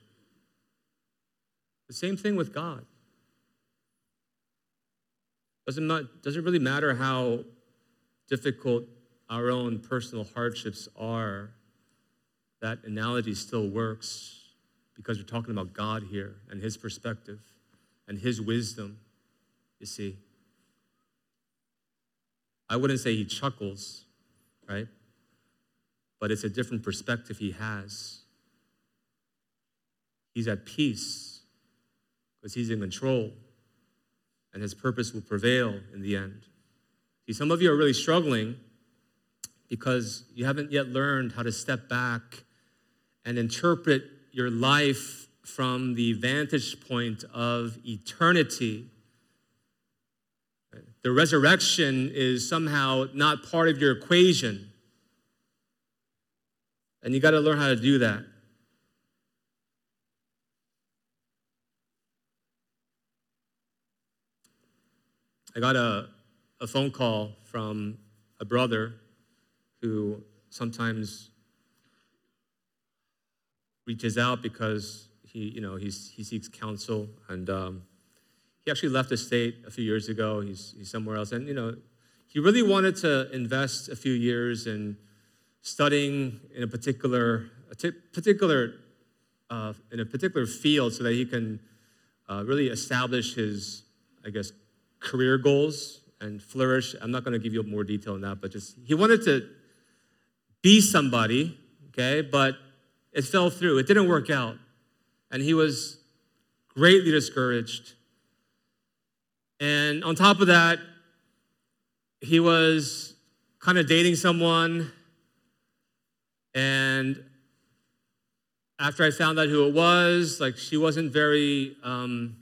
The 1.86 1.92
same 1.92 2.16
thing 2.16 2.34
with 2.34 2.54
God. 2.54 2.86
Doesn't, 5.66 5.86
not, 5.86 6.22
doesn't 6.22 6.42
really 6.42 6.58
matter 6.58 6.94
how 6.94 7.40
difficult 8.26 8.84
our 9.28 9.50
own 9.50 9.80
personal 9.80 10.26
hardships 10.34 10.88
are, 10.98 11.50
that 12.62 12.78
analogy 12.84 13.34
still 13.34 13.68
works 13.68 14.40
because 14.96 15.18
we're 15.18 15.24
talking 15.24 15.50
about 15.50 15.74
God 15.74 16.04
here 16.10 16.36
and 16.48 16.62
His 16.62 16.78
perspective 16.78 17.40
and 18.08 18.18
His 18.18 18.40
wisdom, 18.40 18.96
you 19.78 19.84
see. 19.84 20.16
I 22.70 22.76
wouldn't 22.76 23.00
say 23.00 23.14
He 23.14 23.26
chuckles, 23.26 24.06
right? 24.66 24.88
But 26.22 26.30
it's 26.30 26.44
a 26.44 26.48
different 26.48 26.84
perspective 26.84 27.38
He 27.38 27.50
has. 27.50 28.20
He's 30.32 30.46
at 30.46 30.64
peace 30.64 31.40
because 32.40 32.54
he's 32.54 32.70
in 32.70 32.78
control 32.78 33.32
and 34.54 34.62
his 34.62 34.72
purpose 34.72 35.12
will 35.12 35.20
prevail 35.20 35.80
in 35.92 36.00
the 36.00 36.14
end. 36.14 36.42
See, 37.26 37.32
some 37.32 37.50
of 37.50 37.60
you 37.60 37.72
are 37.72 37.76
really 37.76 37.92
struggling 37.92 38.54
because 39.68 40.22
you 40.32 40.44
haven't 40.44 40.70
yet 40.70 40.86
learned 40.86 41.32
how 41.32 41.42
to 41.42 41.50
step 41.50 41.88
back 41.88 42.44
and 43.24 43.36
interpret 43.36 44.04
your 44.30 44.48
life 44.48 45.26
from 45.44 45.96
the 45.96 46.12
vantage 46.12 46.86
point 46.86 47.24
of 47.34 47.78
eternity. 47.84 48.86
The 51.02 51.10
resurrection 51.10 52.12
is 52.14 52.48
somehow 52.48 53.06
not 53.12 53.42
part 53.50 53.68
of 53.68 53.78
your 53.78 53.90
equation. 53.90 54.71
And 57.02 57.14
you 57.14 57.20
got 57.20 57.32
to 57.32 57.40
learn 57.40 57.58
how 57.58 57.68
to 57.68 57.76
do 57.76 57.98
that. 57.98 58.24
I 65.54 65.60
got 65.60 65.76
a, 65.76 66.08
a 66.60 66.66
phone 66.66 66.90
call 66.90 67.32
from 67.44 67.98
a 68.40 68.44
brother 68.44 68.94
who 69.80 70.22
sometimes 70.48 71.30
reaches 73.86 74.16
out 74.16 74.42
because 74.42 75.08
he, 75.24 75.50
you 75.50 75.60
know, 75.60 75.76
he's, 75.76 76.10
he 76.14 76.22
seeks 76.24 76.48
counsel. 76.48 77.08
And 77.28 77.50
um, 77.50 77.82
he 78.64 78.70
actually 78.70 78.90
left 78.90 79.08
the 79.10 79.16
state 79.16 79.56
a 79.66 79.70
few 79.70 79.84
years 79.84 80.08
ago. 80.08 80.40
He's, 80.40 80.74
he's 80.78 80.90
somewhere 80.90 81.16
else. 81.16 81.32
And, 81.32 81.46
you 81.48 81.54
know, 81.54 81.74
he 82.28 82.38
really 82.38 82.62
wanted 82.62 82.96
to 82.98 83.30
invest 83.32 83.88
a 83.88 83.96
few 83.96 84.12
years 84.12 84.66
in 84.66 84.96
studying 85.62 86.40
in 86.54 86.62
a 86.62 86.66
particular, 86.66 87.46
a 87.70 87.74
t- 87.74 87.92
particular 88.12 88.74
uh, 89.50 89.72
in 89.90 90.00
a 90.00 90.04
particular 90.04 90.46
field 90.46 90.92
so 90.92 91.04
that 91.04 91.12
he 91.12 91.24
can 91.24 91.60
uh, 92.28 92.42
really 92.46 92.68
establish 92.68 93.34
his, 93.34 93.82
I 94.24 94.30
guess, 94.30 94.52
career 95.00 95.38
goals 95.38 96.00
and 96.20 96.42
flourish. 96.42 96.94
I'm 97.00 97.10
not 97.10 97.24
going 97.24 97.32
to 97.32 97.38
give 97.38 97.52
you 97.52 97.62
more 97.62 97.84
detail 97.84 98.14
on 98.14 98.20
that, 98.22 98.40
but 98.40 98.52
just 98.52 98.76
he 98.84 98.94
wanted 98.94 99.24
to 99.24 99.48
be 100.62 100.80
somebody, 100.80 101.58
okay, 101.88 102.22
but 102.22 102.54
it 103.12 103.22
fell 103.22 103.50
through. 103.50 103.78
It 103.78 103.86
didn't 103.86 104.08
work 104.08 104.30
out. 104.30 104.56
And 105.30 105.42
he 105.42 105.54
was 105.54 105.98
greatly 106.68 107.10
discouraged. 107.10 107.94
And 109.60 110.02
on 110.04 110.14
top 110.14 110.40
of 110.40 110.46
that, 110.46 110.78
he 112.20 112.40
was 112.40 113.14
kind 113.58 113.78
of 113.78 113.86
dating 113.86 114.14
someone. 114.14 114.92
And 116.54 117.22
after 118.78 119.04
I 119.04 119.10
found 119.10 119.38
out 119.38 119.48
who 119.48 119.66
it 119.68 119.74
was, 119.74 120.40
like 120.40 120.56
she 120.56 120.76
wasn't 120.76 121.12
very 121.12 121.76
um, 121.82 122.36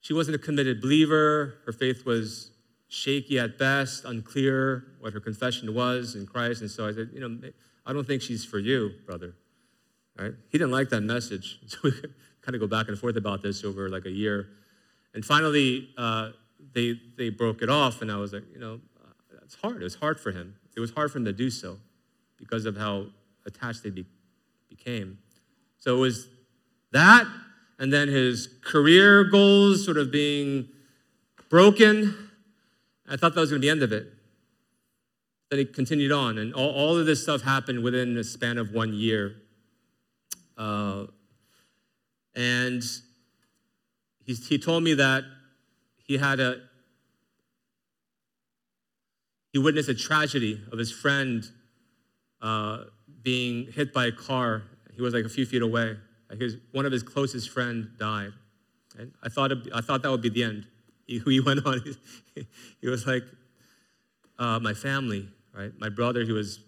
she 0.00 0.14
wasn't 0.14 0.36
a 0.36 0.38
committed 0.38 0.80
believer. 0.80 1.54
Her 1.66 1.72
faith 1.72 2.06
was 2.06 2.50
shaky 2.88 3.38
at 3.38 3.58
best, 3.58 4.04
unclear 4.04 4.84
what 4.98 5.12
her 5.12 5.20
confession 5.20 5.74
was 5.74 6.14
in 6.14 6.26
Christ. 6.26 6.60
And 6.60 6.70
so 6.70 6.86
I 6.86 6.92
said, 6.92 7.10
You 7.12 7.20
know, 7.20 7.50
I 7.86 7.92
don't 7.92 8.06
think 8.06 8.22
she's 8.22 8.44
for 8.44 8.58
you, 8.58 8.92
brother. 9.06 9.34
Right? 10.18 10.32
He 10.50 10.58
didn't 10.58 10.72
like 10.72 10.88
that 10.90 11.02
message. 11.02 11.60
So 11.68 11.78
we 11.84 11.92
kind 12.42 12.54
of 12.54 12.60
go 12.60 12.66
back 12.66 12.88
and 12.88 12.98
forth 12.98 13.16
about 13.16 13.42
this 13.42 13.64
over 13.64 13.88
like 13.88 14.06
a 14.06 14.10
year. 14.10 14.48
And 15.14 15.24
finally, 15.24 15.90
uh, 15.98 16.30
they, 16.72 16.98
they 17.18 17.28
broke 17.28 17.62
it 17.62 17.68
off, 17.68 18.00
and 18.00 18.10
I 18.10 18.16
was 18.16 18.32
like, 18.32 18.44
You 18.52 18.58
know, 18.58 18.80
it's 19.42 19.54
hard. 19.56 19.80
It 19.80 19.84
was 19.84 19.96
hard 19.96 20.18
for 20.18 20.32
him. 20.32 20.56
It 20.76 20.80
was 20.80 20.90
hard 20.90 21.12
for 21.12 21.18
him 21.18 21.24
to 21.26 21.32
do 21.32 21.50
so 21.50 21.78
because 22.40 22.66
of 22.66 22.76
how 22.76 23.06
attached 23.46 23.84
they 23.84 23.90
be, 23.90 24.04
became. 24.68 25.18
So 25.78 25.96
it 25.96 26.00
was 26.00 26.26
that 26.90 27.26
and 27.80 27.90
then 27.90 28.08
his 28.08 28.48
career 28.62 29.24
goals 29.24 29.84
sort 29.84 29.96
of 29.96 30.12
being 30.12 30.68
broken. 31.48 32.30
I 33.08 33.16
thought 33.16 33.34
that 33.34 33.40
was 33.40 33.50
going 33.50 33.62
to 33.62 33.64
be 33.64 33.68
the 33.68 33.72
end 33.72 33.82
of 33.82 33.90
it. 33.90 34.12
then 35.48 35.60
he 35.60 35.64
continued 35.64 36.12
on, 36.12 36.36
and 36.36 36.52
all, 36.54 36.70
all 36.70 36.98
of 36.98 37.06
this 37.06 37.22
stuff 37.22 37.40
happened 37.40 37.82
within 37.82 38.16
a 38.18 38.22
span 38.22 38.58
of 38.58 38.72
one 38.72 38.92
year. 38.92 39.34
Uh, 40.58 41.06
and 42.36 42.82
he 44.26 44.58
told 44.58 44.84
me 44.84 44.94
that 44.94 45.24
he 45.96 46.18
had 46.18 46.38
a 46.38 46.60
he 49.52 49.58
witnessed 49.58 49.88
a 49.88 49.94
tragedy 49.94 50.60
of 50.70 50.78
his 50.78 50.92
friend 50.92 51.50
uh, 52.42 52.84
being 53.22 53.70
hit 53.72 53.92
by 53.92 54.06
a 54.06 54.12
car. 54.12 54.62
He 54.94 55.02
was 55.02 55.14
like 55.14 55.24
a 55.24 55.28
few 55.28 55.46
feet 55.46 55.62
away. 55.62 55.96
His, 56.38 56.56
one 56.72 56.86
of 56.86 56.92
his 56.92 57.02
closest 57.02 57.50
friend 57.50 57.90
died. 57.98 58.32
And 58.98 59.12
I 59.22 59.28
thought, 59.28 59.52
I 59.74 59.80
thought 59.80 60.02
that 60.02 60.10
would 60.10 60.22
be 60.22 60.28
the 60.28 60.44
end. 60.44 60.66
He, 61.06 61.18
he 61.24 61.40
went 61.40 61.66
on. 61.66 61.82
He, 62.34 62.46
he 62.80 62.88
was 62.88 63.06
like, 63.06 63.24
uh, 64.38 64.58
my 64.58 64.72
family, 64.72 65.28
right? 65.54 65.72
My 65.78 65.88
brother, 65.88 66.24
he 66.24 66.32
was 66.32 66.60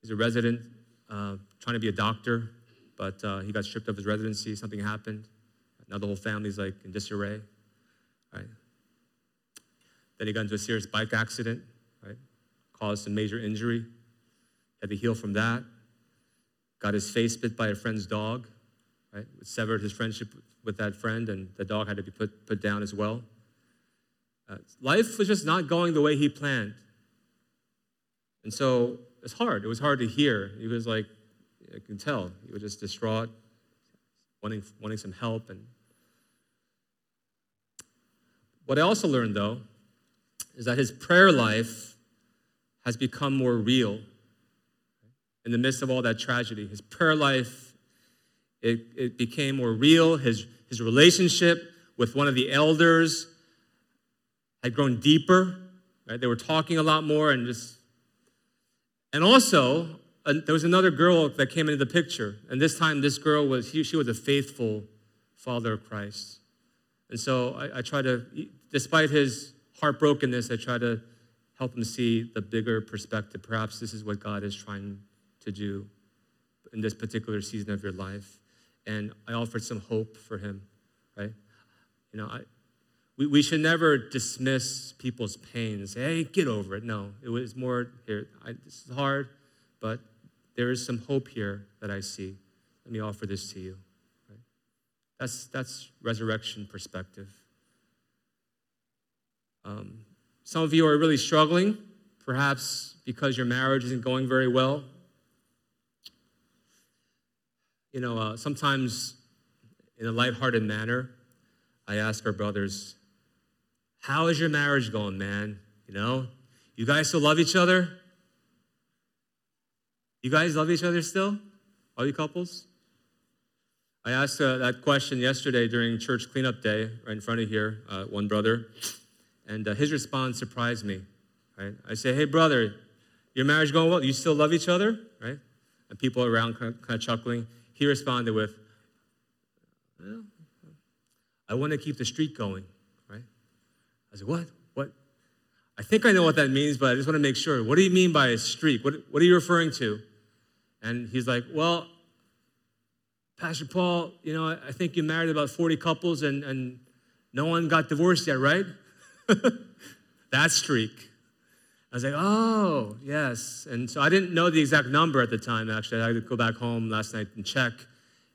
he's 0.00 0.10
a 0.10 0.16
resident, 0.16 0.60
uh, 1.08 1.36
trying 1.60 1.74
to 1.74 1.80
be 1.80 1.88
a 1.88 1.92
doctor, 1.92 2.50
but 2.98 3.22
uh, 3.22 3.40
he 3.40 3.52
got 3.52 3.64
stripped 3.64 3.88
of 3.88 3.96
his 3.96 4.06
residency. 4.06 4.56
Something 4.56 4.80
happened. 4.80 5.28
Now 5.88 5.98
the 5.98 6.06
whole 6.06 6.16
family's 6.16 6.58
like 6.58 6.74
in 6.84 6.92
disarray, 6.92 7.40
right? 8.32 8.44
Then 10.18 10.26
he 10.26 10.32
got 10.32 10.42
into 10.42 10.54
a 10.54 10.58
serious 10.58 10.86
bike 10.86 11.12
accident, 11.12 11.62
right? 12.04 12.16
Caused 12.72 13.04
some 13.04 13.14
major 13.14 13.38
injury. 13.38 13.84
Had 14.80 14.90
to 14.90 14.96
heal 14.96 15.14
from 15.14 15.32
that. 15.34 15.64
Got 16.80 16.94
his 16.94 17.10
face 17.10 17.36
bit 17.36 17.56
by 17.56 17.68
a 17.68 17.74
friend's 17.74 18.06
dog, 18.06 18.48
right? 19.12 19.26
Severed 19.42 19.82
his 19.82 19.92
friendship 19.92 20.28
with 20.64 20.78
that 20.78 20.96
friend, 20.96 21.28
and 21.28 21.50
the 21.56 21.64
dog 21.64 21.88
had 21.88 21.96
to 21.96 22.02
be 22.02 22.10
put, 22.10 22.46
put 22.46 22.62
down 22.62 22.82
as 22.82 22.94
well. 22.94 23.22
Uh, 24.48 24.56
life 24.80 25.18
was 25.18 25.28
just 25.28 25.46
not 25.46 25.68
going 25.68 25.94
the 25.94 26.00
way 26.00 26.16
he 26.16 26.28
planned. 26.28 26.74
And 28.42 28.52
so 28.52 28.98
it's 29.22 29.34
hard. 29.34 29.64
It 29.64 29.68
was 29.68 29.78
hard 29.78 29.98
to 30.00 30.06
hear. 30.06 30.52
He 30.58 30.66
was 30.66 30.86
like, 30.86 31.06
I 31.74 31.78
can 31.78 31.98
tell, 31.98 32.32
he 32.46 32.52
was 32.52 32.62
just 32.62 32.80
distraught, 32.80 33.30
wanting, 34.42 34.62
wanting 34.80 34.98
some 34.98 35.12
help. 35.12 35.50
And 35.50 35.66
what 38.66 38.78
I 38.78 38.82
also 38.82 39.06
learned, 39.06 39.36
though, 39.36 39.58
is 40.56 40.64
that 40.64 40.78
his 40.78 40.90
prayer 40.90 41.30
life 41.30 41.96
has 42.84 42.96
become 42.96 43.36
more 43.36 43.54
real 43.54 44.00
in 45.50 45.52
the 45.52 45.58
midst 45.58 45.82
of 45.82 45.90
all 45.90 46.02
that 46.02 46.18
tragedy. 46.18 46.66
His 46.66 46.80
prayer 46.80 47.16
life, 47.16 47.74
it, 48.62 48.80
it 48.96 49.18
became 49.18 49.56
more 49.56 49.72
real. 49.72 50.16
His, 50.16 50.46
his 50.68 50.80
relationship 50.80 51.62
with 51.96 52.14
one 52.14 52.28
of 52.28 52.34
the 52.34 52.52
elders 52.52 53.26
had 54.62 54.74
grown 54.74 55.00
deeper. 55.00 55.56
Right? 56.08 56.20
They 56.20 56.26
were 56.26 56.36
talking 56.36 56.78
a 56.78 56.82
lot 56.82 57.04
more 57.04 57.30
and 57.30 57.46
just 57.46 57.80
and 59.12 59.24
also, 59.24 59.88
there 60.24 60.52
was 60.52 60.64
another 60.64 60.90
girl 60.90 61.28
that 61.30 61.50
came 61.50 61.68
into 61.68 61.84
the 61.84 61.90
picture. 61.90 62.36
And 62.48 62.60
this 62.60 62.78
time, 62.78 63.00
this 63.00 63.18
girl 63.18 63.48
was, 63.48 63.70
she, 63.70 63.82
she 63.82 63.96
was 63.96 64.08
a 64.08 64.14
faithful 64.14 64.84
follower 65.34 65.72
of 65.72 65.84
Christ. 65.84 66.38
And 67.08 67.18
so 67.18 67.54
I, 67.54 67.78
I 67.78 67.82
try 67.82 68.02
to, 68.02 68.24
despite 68.70 69.10
his 69.10 69.52
heartbrokenness, 69.82 70.52
I 70.52 70.62
try 70.62 70.78
to 70.78 71.00
help 71.58 71.76
him 71.76 71.82
see 71.82 72.30
the 72.34 72.40
bigger 72.40 72.80
perspective. 72.80 73.42
Perhaps 73.42 73.80
this 73.80 73.92
is 73.92 74.04
what 74.04 74.20
God 74.20 74.44
is 74.44 74.54
trying 74.54 75.00
to 75.40 75.52
do 75.52 75.86
in 76.72 76.80
this 76.80 76.94
particular 76.94 77.40
season 77.40 77.72
of 77.72 77.82
your 77.82 77.92
life. 77.92 78.38
And 78.86 79.12
I 79.28 79.32
offered 79.32 79.62
some 79.62 79.80
hope 79.80 80.16
for 80.16 80.38
him, 80.38 80.62
right? 81.16 81.32
You 82.12 82.20
know, 82.20 82.26
I, 82.26 82.40
we, 83.16 83.26
we 83.26 83.42
should 83.42 83.60
never 83.60 83.98
dismiss 83.98 84.94
people's 84.98 85.36
pain 85.36 85.74
and 85.74 85.88
say, 85.88 86.00
hey, 86.00 86.24
get 86.24 86.48
over 86.48 86.76
it. 86.76 86.84
No, 86.84 87.10
it 87.22 87.28
was 87.28 87.54
more 87.54 87.88
here. 88.06 88.28
I, 88.44 88.52
this 88.64 88.86
is 88.86 88.94
hard, 88.94 89.28
but 89.80 90.00
there 90.56 90.70
is 90.70 90.84
some 90.84 90.98
hope 91.06 91.28
here 91.28 91.66
that 91.80 91.90
I 91.90 92.00
see. 92.00 92.36
Let 92.84 92.92
me 92.92 93.00
offer 93.00 93.26
this 93.26 93.52
to 93.52 93.60
you. 93.60 93.76
Right? 94.28 94.38
That's, 95.18 95.46
that's 95.46 95.90
resurrection 96.02 96.68
perspective. 96.70 97.28
Um, 99.64 100.04
some 100.42 100.62
of 100.62 100.72
you 100.72 100.86
are 100.86 100.96
really 100.98 101.18
struggling, 101.18 101.76
perhaps 102.24 102.96
because 103.04 103.36
your 103.36 103.46
marriage 103.46 103.84
isn't 103.84 104.02
going 104.02 104.26
very 104.26 104.48
well. 104.48 104.82
You 107.92 108.00
know, 108.00 108.18
uh, 108.18 108.36
sometimes 108.36 109.14
in 109.98 110.06
a 110.06 110.12
lighthearted 110.12 110.62
manner, 110.62 111.10
I 111.88 111.96
ask 111.96 112.24
our 112.24 112.32
brothers, 112.32 112.94
how 113.98 114.28
is 114.28 114.38
your 114.38 114.48
marriage 114.48 114.92
going, 114.92 115.18
man? 115.18 115.58
You 115.88 115.94
know, 115.94 116.28
you 116.76 116.86
guys 116.86 117.08
still 117.08 117.20
love 117.20 117.40
each 117.40 117.56
other? 117.56 117.88
You 120.22 120.30
guys 120.30 120.54
love 120.54 120.70
each 120.70 120.84
other 120.84 121.02
still? 121.02 121.38
All 121.98 122.06
you 122.06 122.12
couples? 122.12 122.66
I 124.04 124.12
asked 124.12 124.40
uh, 124.40 124.56
that 124.58 124.82
question 124.82 125.18
yesterday 125.18 125.66
during 125.66 125.98
church 125.98 126.30
cleanup 126.32 126.62
day, 126.62 126.90
right 127.06 127.12
in 127.12 127.20
front 127.20 127.40
of 127.40 127.48
here, 127.48 127.82
uh, 127.88 128.04
one 128.04 128.28
brother, 128.28 128.68
and 129.46 129.66
uh, 129.66 129.74
his 129.74 129.92
response 129.92 130.38
surprised 130.38 130.86
me. 130.86 131.02
Right? 131.58 131.74
I 131.88 131.94
say, 131.94 132.14
"Hey, 132.14 132.24
brother, 132.24 132.74
your 133.34 133.44
marriage 133.44 133.72
going 133.72 133.90
well? 133.90 134.02
You 134.02 134.14
still 134.14 134.34
love 134.34 134.54
each 134.54 134.68
other?" 134.68 134.98
Right? 135.20 135.38
And 135.90 135.98
people 135.98 136.24
around 136.24 136.54
kind 136.54 136.74
of, 136.74 136.80
kind 136.80 136.98
of 136.98 137.06
chuckling. 137.06 137.46
He 137.80 137.86
responded 137.86 138.34
with, 138.34 138.54
well, 139.98 140.22
"I 141.48 141.54
want 141.54 141.72
to 141.72 141.78
keep 141.78 141.96
the 141.96 142.04
streak 142.04 142.36
going." 142.36 142.64
Right? 143.08 143.22
I 144.12 144.16
said, 144.16 144.28
What? 144.28 144.46
What? 144.74 144.92
I 145.78 145.82
think 145.82 146.04
I 146.04 146.12
know 146.12 146.22
what 146.22 146.36
that 146.36 146.50
means, 146.50 146.76
but 146.76 146.90
I 146.90 146.94
just 146.94 147.08
want 147.08 147.14
to 147.14 147.22
make 147.22 147.36
sure. 147.36 147.64
What 147.64 147.76
do 147.76 147.82
you 147.82 147.90
mean 147.90 148.12
by 148.12 148.28
a 148.28 148.38
streak? 148.38 148.84
What, 148.84 148.94
what 149.10 149.22
are 149.22 149.24
you 149.24 149.34
referring 149.34 149.72
to? 149.72 149.98
And 150.82 151.08
he's 151.08 151.26
like, 151.26 151.44
Well, 151.54 151.86
Pastor 153.38 153.64
Paul, 153.64 154.12
you 154.22 154.34
know, 154.34 154.58
I 154.68 154.72
think 154.72 154.94
you 154.94 155.02
married 155.02 155.30
about 155.30 155.48
40 155.48 155.78
couples 155.78 156.20
and, 156.22 156.44
and 156.44 156.80
no 157.32 157.46
one 157.46 157.68
got 157.68 157.88
divorced 157.88 158.26
yet, 158.26 158.38
right? 158.38 158.66
that 160.32 160.50
streak. 160.50 161.09
I 161.92 161.96
was 161.96 162.04
like, 162.04 162.14
oh, 162.16 162.96
yes. 163.02 163.66
And 163.68 163.90
so 163.90 164.00
I 164.00 164.08
didn't 164.08 164.32
know 164.32 164.48
the 164.48 164.60
exact 164.60 164.88
number 164.88 165.20
at 165.20 165.30
the 165.30 165.38
time, 165.38 165.68
actually. 165.68 166.02
I 166.02 166.06
had 166.06 166.14
to 166.14 166.20
go 166.20 166.36
back 166.36 166.54
home 166.54 166.88
last 166.88 167.14
night 167.14 167.26
and 167.34 167.44
check. 167.44 167.72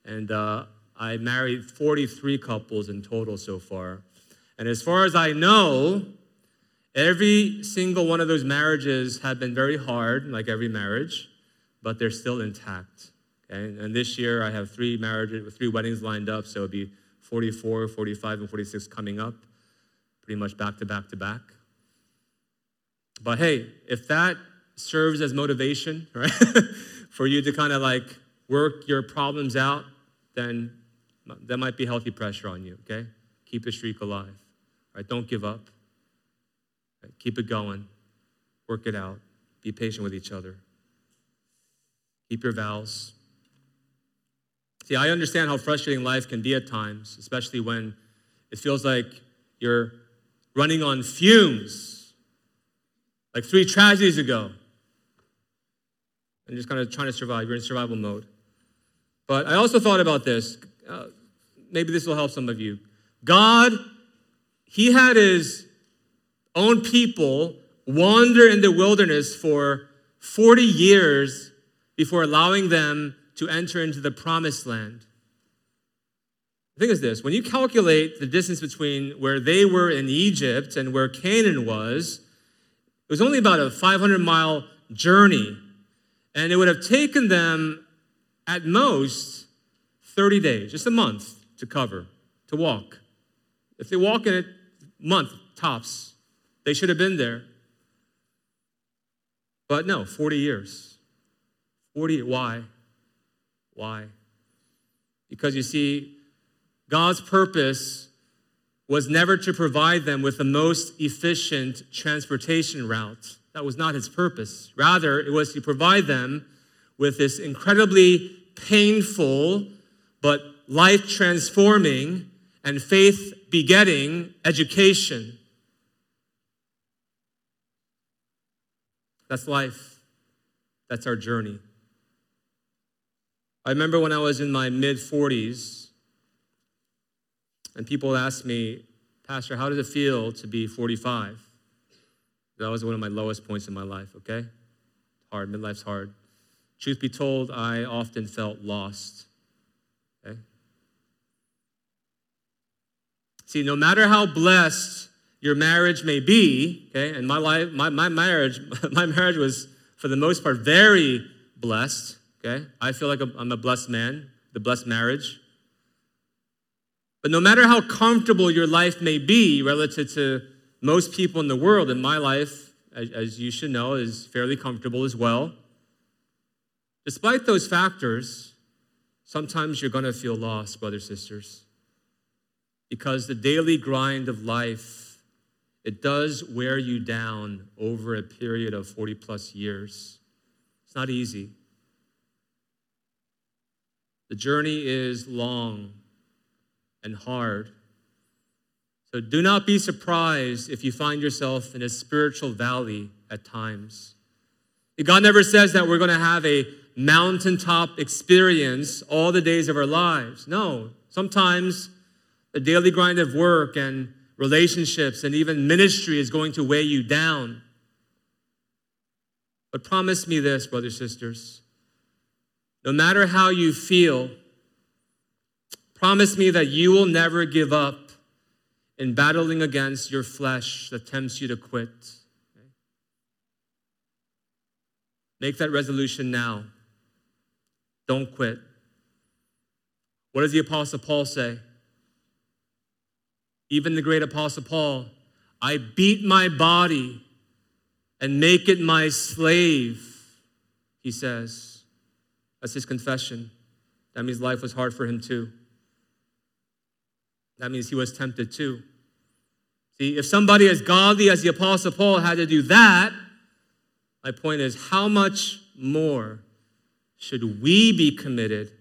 And 0.04 0.30
uh, 0.30 0.66
I 0.98 1.16
married 1.18 1.64
43 1.64 2.38
couples 2.38 2.90
in 2.90 3.02
total 3.02 3.38
so 3.38 3.60
far. 3.60 4.02
And 4.58 4.68
as 4.68 4.82
far 4.82 5.06
as 5.06 5.16
I 5.16 5.32
know, 5.32 6.06
every 6.96 7.64
single 7.64 8.08
one 8.08 8.20
of 8.20 8.28
those 8.28 8.44
marriages 8.44 9.22
have 9.22 9.40
been 9.40 9.56
very 9.56 9.78
hard, 9.78 10.28
like 10.28 10.50
every 10.50 10.68
marriage, 10.68 11.30
but 11.82 11.98
they're 11.98 12.12
still 12.12 12.42
intact. 12.42 13.12
Okay? 13.50 13.78
And 13.80 13.96
this 13.96 14.18
year 14.18 14.44
I 14.44 14.52
have 14.52 14.70
three 14.70 14.98
marriages, 14.98 15.54
three 15.56 15.70
weddings 15.70 16.02
lined 16.02 16.28
up, 16.28 16.46
so 16.46 16.64
it'll 16.64 16.72
be 16.72 16.92
44, 17.22 17.88
45, 17.88 18.40
and 18.42 18.50
46 18.50 18.88
coming 18.88 19.20
up, 19.20 19.34
pretty 20.22 20.40
much 20.40 20.58
back 20.58 20.78
to 20.78 20.86
back 20.86 21.08
to 21.10 21.16
back. 21.16 21.42
But 23.26 23.40
hey, 23.40 23.66
if 23.88 24.08
that 24.08 24.38
serves 24.76 25.20
as 25.20 25.34
motivation, 25.34 26.08
right, 26.14 26.32
for 27.10 27.26
you 27.26 27.42
to 27.42 27.52
kind 27.52 27.74
of 27.74 27.82
like 27.82 28.04
work 28.48 28.88
your 28.88 29.02
problems 29.02 29.56
out, 29.56 29.84
then 30.36 30.72
that 31.48 31.58
might 31.58 31.76
be 31.76 31.88
healthy 31.88 32.12
pressure 32.12 32.48
on 32.48 32.64
you, 32.64 32.78
okay? 32.84 33.08
Keep 33.48 33.66
the 33.66 33.72
streak 33.72 34.00
alive. 34.02 34.36
Right? 34.96 35.08
Don't 35.08 35.28
give 35.28 35.44
up. 35.44 35.72
Right? 37.02 37.12
Keep 37.18 37.40
it 37.40 37.50
going. 37.50 37.88
Work 38.70 38.86
it 38.86 38.96
out. 38.96 39.20
Be 39.64 39.72
patient 39.72 40.04
with 40.04 40.14
each 40.14 40.32
other. 40.32 40.58
Keep 42.30 42.44
your 42.44 42.54
vows. 42.54 43.14
See, 44.86 44.96
I 44.96 45.10
understand 45.10 45.50
how 45.50 45.58
frustrating 45.58 46.04
life 46.04 46.30
can 46.30 46.44
be 46.44 46.54
at 46.54 46.68
times, 46.68 47.18
especially 47.20 47.60
when 47.60 47.96
it 48.52 48.60
feels 48.60 48.86
like 48.86 49.08
you're 49.60 49.94
running 50.56 50.84
on 50.84 51.02
fumes, 51.02 52.05
like 53.36 53.44
three 53.44 53.66
tragedies 53.66 54.18
ago, 54.18 54.50
and 56.48 56.58
just 56.58 56.68
kind 56.68 56.82
of 56.82 56.90
trying 56.92 57.08
to 57.08 57.14
survive. 57.14 57.48
You're 57.48 57.58
in 57.58 57.62
survival 57.62 57.96
mode. 57.96 58.26
But 59.28 59.46
I 59.48 59.56
also 59.56 59.80
thought 59.80 60.00
about 60.00 60.26
this. 60.26 60.58
Uh, 60.90 61.08
maybe 61.72 61.92
this 61.92 62.08
will 62.08 62.16
help 62.16 62.32
some 62.32 62.50
of 62.50 62.60
you. 62.60 62.80
God 63.24 63.74
he 64.76 64.92
had 64.92 65.16
his 65.16 65.68
own 66.54 66.82
people 66.82 67.56
wander 67.88 68.50
in 68.50 68.60
the 68.60 68.72
wilderness 68.72 69.34
for 69.34 69.88
40 70.20 70.64
years 70.64 71.54
before 71.96 72.24
allowing 72.24 72.68
them 72.68 73.16
to 73.36 73.48
enter 73.48 73.82
into 73.82 74.02
the 74.02 74.12
promised 74.12 74.66
land. 74.66 75.06
The 76.76 76.86
thing 76.86 76.90
is 76.92 77.00
this 77.00 77.24
when 77.24 77.32
you 77.32 77.42
calculate 77.42 78.20
the 78.20 78.26
distance 78.26 78.60
between 78.60 79.12
where 79.12 79.40
they 79.40 79.64
were 79.64 79.90
in 79.90 80.10
Egypt 80.10 80.76
and 80.76 80.92
where 80.92 81.08
Canaan 81.08 81.66
was, 81.66 82.20
it 83.08 83.14
was 83.14 83.22
only 83.22 83.38
about 83.38 83.60
a 83.60 83.70
500 83.70 84.20
mile 84.20 84.64
journey. 84.92 85.58
And 86.34 86.52
it 86.52 86.58
would 86.58 86.68
have 86.68 86.86
taken 86.86 87.28
them 87.28 87.86
at 88.48 88.66
most 88.66 89.46
30 90.16 90.40
days, 90.40 90.72
just 90.72 90.86
a 90.86 90.92
month 90.92 91.36
to 91.58 91.66
cover, 91.66 92.08
to 92.48 92.56
walk. 92.56 93.00
If 93.78 93.90
they 93.90 93.96
walk 93.96 94.26
in 94.26 94.34
a 94.34 94.44
month 95.00 95.32
tops, 95.56 96.14
they 96.66 96.74
should 96.74 96.90
have 96.90 96.98
been 96.98 97.18
there. 97.18 97.44
But 99.68 99.88
no, 99.88 100.04
40 100.04 100.38
years. 100.38 100.98
40, 101.94 102.24
why? 102.24 102.64
Why? 103.74 104.06
Because 105.30 105.56
you 105.56 105.64
see, 105.64 106.18
God's 106.90 107.22
purpose 107.22 108.10
was 108.88 109.10
never 109.10 109.36
to 109.38 109.54
provide 109.54 110.06
them 110.06 110.22
with 110.22 110.38
the 110.38 110.44
most 110.44 111.00
efficient 111.00 111.82
transportation 111.92 112.88
route. 112.88 113.38
That 113.54 113.66
was 113.66 113.78
not 113.78 113.96
his 113.96 114.08
purpose. 114.08 114.72
Rather, 114.76 115.20
it 115.20 115.32
was 115.32 115.54
to 115.54 115.62
provide 115.62 116.08
them 116.08 116.46
with 116.98 117.18
this 117.18 117.40
incredibly 117.40 118.32
painful 118.56 119.68
but 120.22 120.42
life 120.68 121.08
transforming 121.08 122.32
and 122.64 122.82
faith 122.82 123.34
begetting 123.52 124.34
education. 124.44 125.38
That's 129.30 129.48
life. 129.48 130.00
That's 130.90 131.06
our 131.08 131.16
journey. 131.16 131.60
I 133.66 133.70
remember 133.70 134.00
when 134.00 134.12
I 134.12 134.20
was 134.20 134.40
in 134.40 134.52
my 134.52 134.70
mid 134.70 134.98
40s, 134.98 135.85
and 137.76 137.86
people 137.86 138.16
ask 138.16 138.46
me, 138.46 138.86
Pastor, 139.28 139.58
how 139.58 139.70
does 139.70 139.78
it 139.78 139.88
feel 139.88 140.32
to 140.34 140.48
be 140.48 140.68
45? 140.68 141.42
That 142.58 142.70
was 142.70 142.86
one 142.86 142.94
of 142.94 143.00
my 143.00 143.08
lowest 143.08 143.48
points 143.48 143.68
in 143.68 143.74
my 143.74 143.84
life, 143.84 144.10
okay? 144.18 144.46
Hard, 145.32 145.50
midlife's 145.50 145.82
hard. 145.82 146.14
Truth 146.80 147.00
be 147.00 147.10
told, 147.10 147.52
I 147.52 147.84
often 147.84 148.28
felt 148.28 148.62
lost, 148.62 149.26
okay? 150.26 150.38
See, 153.46 153.64
no 153.64 153.76
matter 153.76 154.08
how 154.08 154.26
blessed 154.26 155.10
your 155.42 155.56
marriage 155.56 156.04
may 156.04 156.20
be, 156.20 156.88
okay, 156.90 157.18
and 157.18 157.28
my 157.28 157.38
life, 157.38 157.72
my, 157.72 157.90
my 157.90 158.10
marriage, 158.10 158.60
my 158.92 159.06
marriage 159.06 159.38
was 159.38 159.68
for 159.98 160.08
the 160.08 160.16
most 160.16 160.44
part 160.44 160.58
very 160.58 161.26
blessed, 161.58 162.18
okay? 162.44 162.68
I 162.80 162.92
feel 162.92 163.08
like 163.08 163.22
I'm 163.22 163.52
a 163.52 163.58
blessed 163.58 163.90
man, 163.90 164.30
the 164.54 164.60
blessed 164.60 164.88
marriage. 164.88 165.40
But 167.26 167.32
no 167.32 167.40
matter 167.40 167.68
how 167.68 167.82
comfortable 167.82 168.52
your 168.52 168.68
life 168.68 169.02
may 169.02 169.18
be 169.18 169.64
relative 169.64 170.14
to 170.14 170.44
most 170.80 171.12
people 171.12 171.42
in 171.42 171.48
the 171.48 171.56
world, 171.56 171.90
and 171.90 172.00
my 172.00 172.18
life, 172.18 172.72
as 172.96 173.40
you 173.40 173.50
should 173.50 173.72
know, 173.72 173.96
is 173.96 174.28
fairly 174.28 174.56
comfortable 174.56 175.04
as 175.04 175.16
well. 175.16 175.52
Despite 177.04 177.48
those 177.48 177.68
factors, 177.68 178.54
sometimes 179.24 179.82
you're 179.82 179.90
going 179.90 180.04
to 180.04 180.14
feel 180.14 180.36
lost, 180.36 180.80
brothers, 180.80 181.10
and 181.10 181.18
sisters, 181.18 181.64
because 182.92 183.26
the 183.26 183.34
daily 183.34 183.80
grind 183.80 184.30
of 184.30 184.44
life, 184.44 185.18
it 185.84 186.04
does 186.04 186.44
wear 186.44 186.78
you 186.78 187.00
down 187.00 187.70
over 187.82 188.14
a 188.14 188.22
period 188.22 188.76
of 188.76 188.88
40 188.88 189.16
plus 189.16 189.56
years. 189.56 190.20
It's 190.86 190.96
not 190.96 191.10
easy. 191.10 191.50
The 194.30 194.36
journey 194.36 194.86
is 194.86 195.28
long 195.28 195.92
and 197.06 197.16
hard. 197.16 197.70
So 199.14 199.22
do 199.22 199.42
not 199.42 199.66
be 199.66 199.80
surprised 199.80 200.70
if 200.70 200.84
you 200.84 200.92
find 200.92 201.22
yourself 201.22 201.74
in 201.74 201.82
a 201.82 201.88
spiritual 201.88 202.52
valley 202.52 203.12
at 203.32 203.46
times. 203.46 204.16
God 205.02 205.24
never 205.24 205.44
says 205.44 205.72
that 205.74 205.88
we're 205.88 205.98
going 205.98 206.10
to 206.10 206.20
have 206.20 206.46
a 206.46 206.66
mountaintop 206.98 208.00
experience 208.00 209.02
all 209.04 209.32
the 209.32 209.42
days 209.42 209.70
of 209.70 209.78
our 209.78 209.86
lives. 209.86 210.48
No, 210.48 210.90
sometimes 211.10 211.90
the 212.54 212.60
daily 212.60 212.92
grind 212.92 213.20
of 213.20 213.34
work 213.34 213.76
and 213.76 214.14
relationships 214.38 215.24
and 215.24 215.36
even 215.36 215.68
ministry 215.68 216.20
is 216.20 216.30
going 216.30 216.52
to 216.54 216.68
weigh 216.68 216.82
you 216.82 217.04
down. 217.04 217.62
But 219.72 219.84
promise 219.84 220.28
me 220.28 220.40
this, 220.40 220.68
brothers, 220.68 221.00
and 221.00 221.10
sisters. 221.10 221.62
No 222.86 222.94
matter 222.94 223.28
how 223.28 223.50
you 223.50 223.74
feel, 223.74 224.30
Promise 225.96 226.38
me 226.38 226.50
that 226.52 226.68
you 226.68 226.92
will 226.92 227.06
never 227.06 227.46
give 227.46 227.72
up 227.72 228.12
in 228.98 229.16
battling 229.16 229.62
against 229.62 230.12
your 230.12 230.24
flesh 230.24 230.90
that 230.90 231.08
tempts 231.08 231.42
you 231.42 231.48
to 231.48 231.58
quit. 231.58 231.90
Make 235.40 235.58
that 235.58 235.72
resolution 235.72 236.32
now. 236.32 236.64
Don't 238.08 238.34
quit. 238.36 238.60
What 240.32 240.42
does 240.42 240.52
the 240.52 240.60
Apostle 240.60 241.00
Paul 241.00 241.26
say? 241.26 241.60
Even 243.70 243.96
the 243.96 244.02
great 244.02 244.22
Apostle 244.22 244.64
Paul, 244.64 245.06
I 245.62 245.78
beat 245.78 246.24
my 246.24 246.50
body 246.50 247.24
and 248.22 248.40
make 248.40 248.70
it 248.70 248.80
my 248.80 249.10
slave, 249.10 250.02
he 251.02 251.12
says. 251.12 251.84
That's 252.62 252.74
his 252.74 252.86
confession. 252.86 253.52
That 254.14 254.24
means 254.24 254.42
life 254.42 254.62
was 254.62 254.74
hard 254.74 254.94
for 254.94 255.06
him 255.06 255.20
too. 255.20 255.52
That 257.58 257.72
means 257.72 257.90
he 257.90 257.96
was 257.96 258.16
tempted 258.18 258.52
too. 258.52 258.82
See, 259.98 260.18
if 260.18 260.26
somebody 260.26 260.68
as 260.68 260.82
godly 260.82 261.30
as 261.30 261.42
the 261.42 261.50
Apostle 261.50 261.92
Paul 261.92 262.20
had 262.20 262.36
to 262.36 262.46
do 262.46 262.62
that, 262.64 263.14
my 264.24 264.32
point 264.32 264.60
is 264.60 264.90
how 264.90 265.08
much 265.08 265.62
more 265.78 266.40
should 267.18 267.62
we 267.62 267.96
be 267.96 268.16
committed 268.16 268.72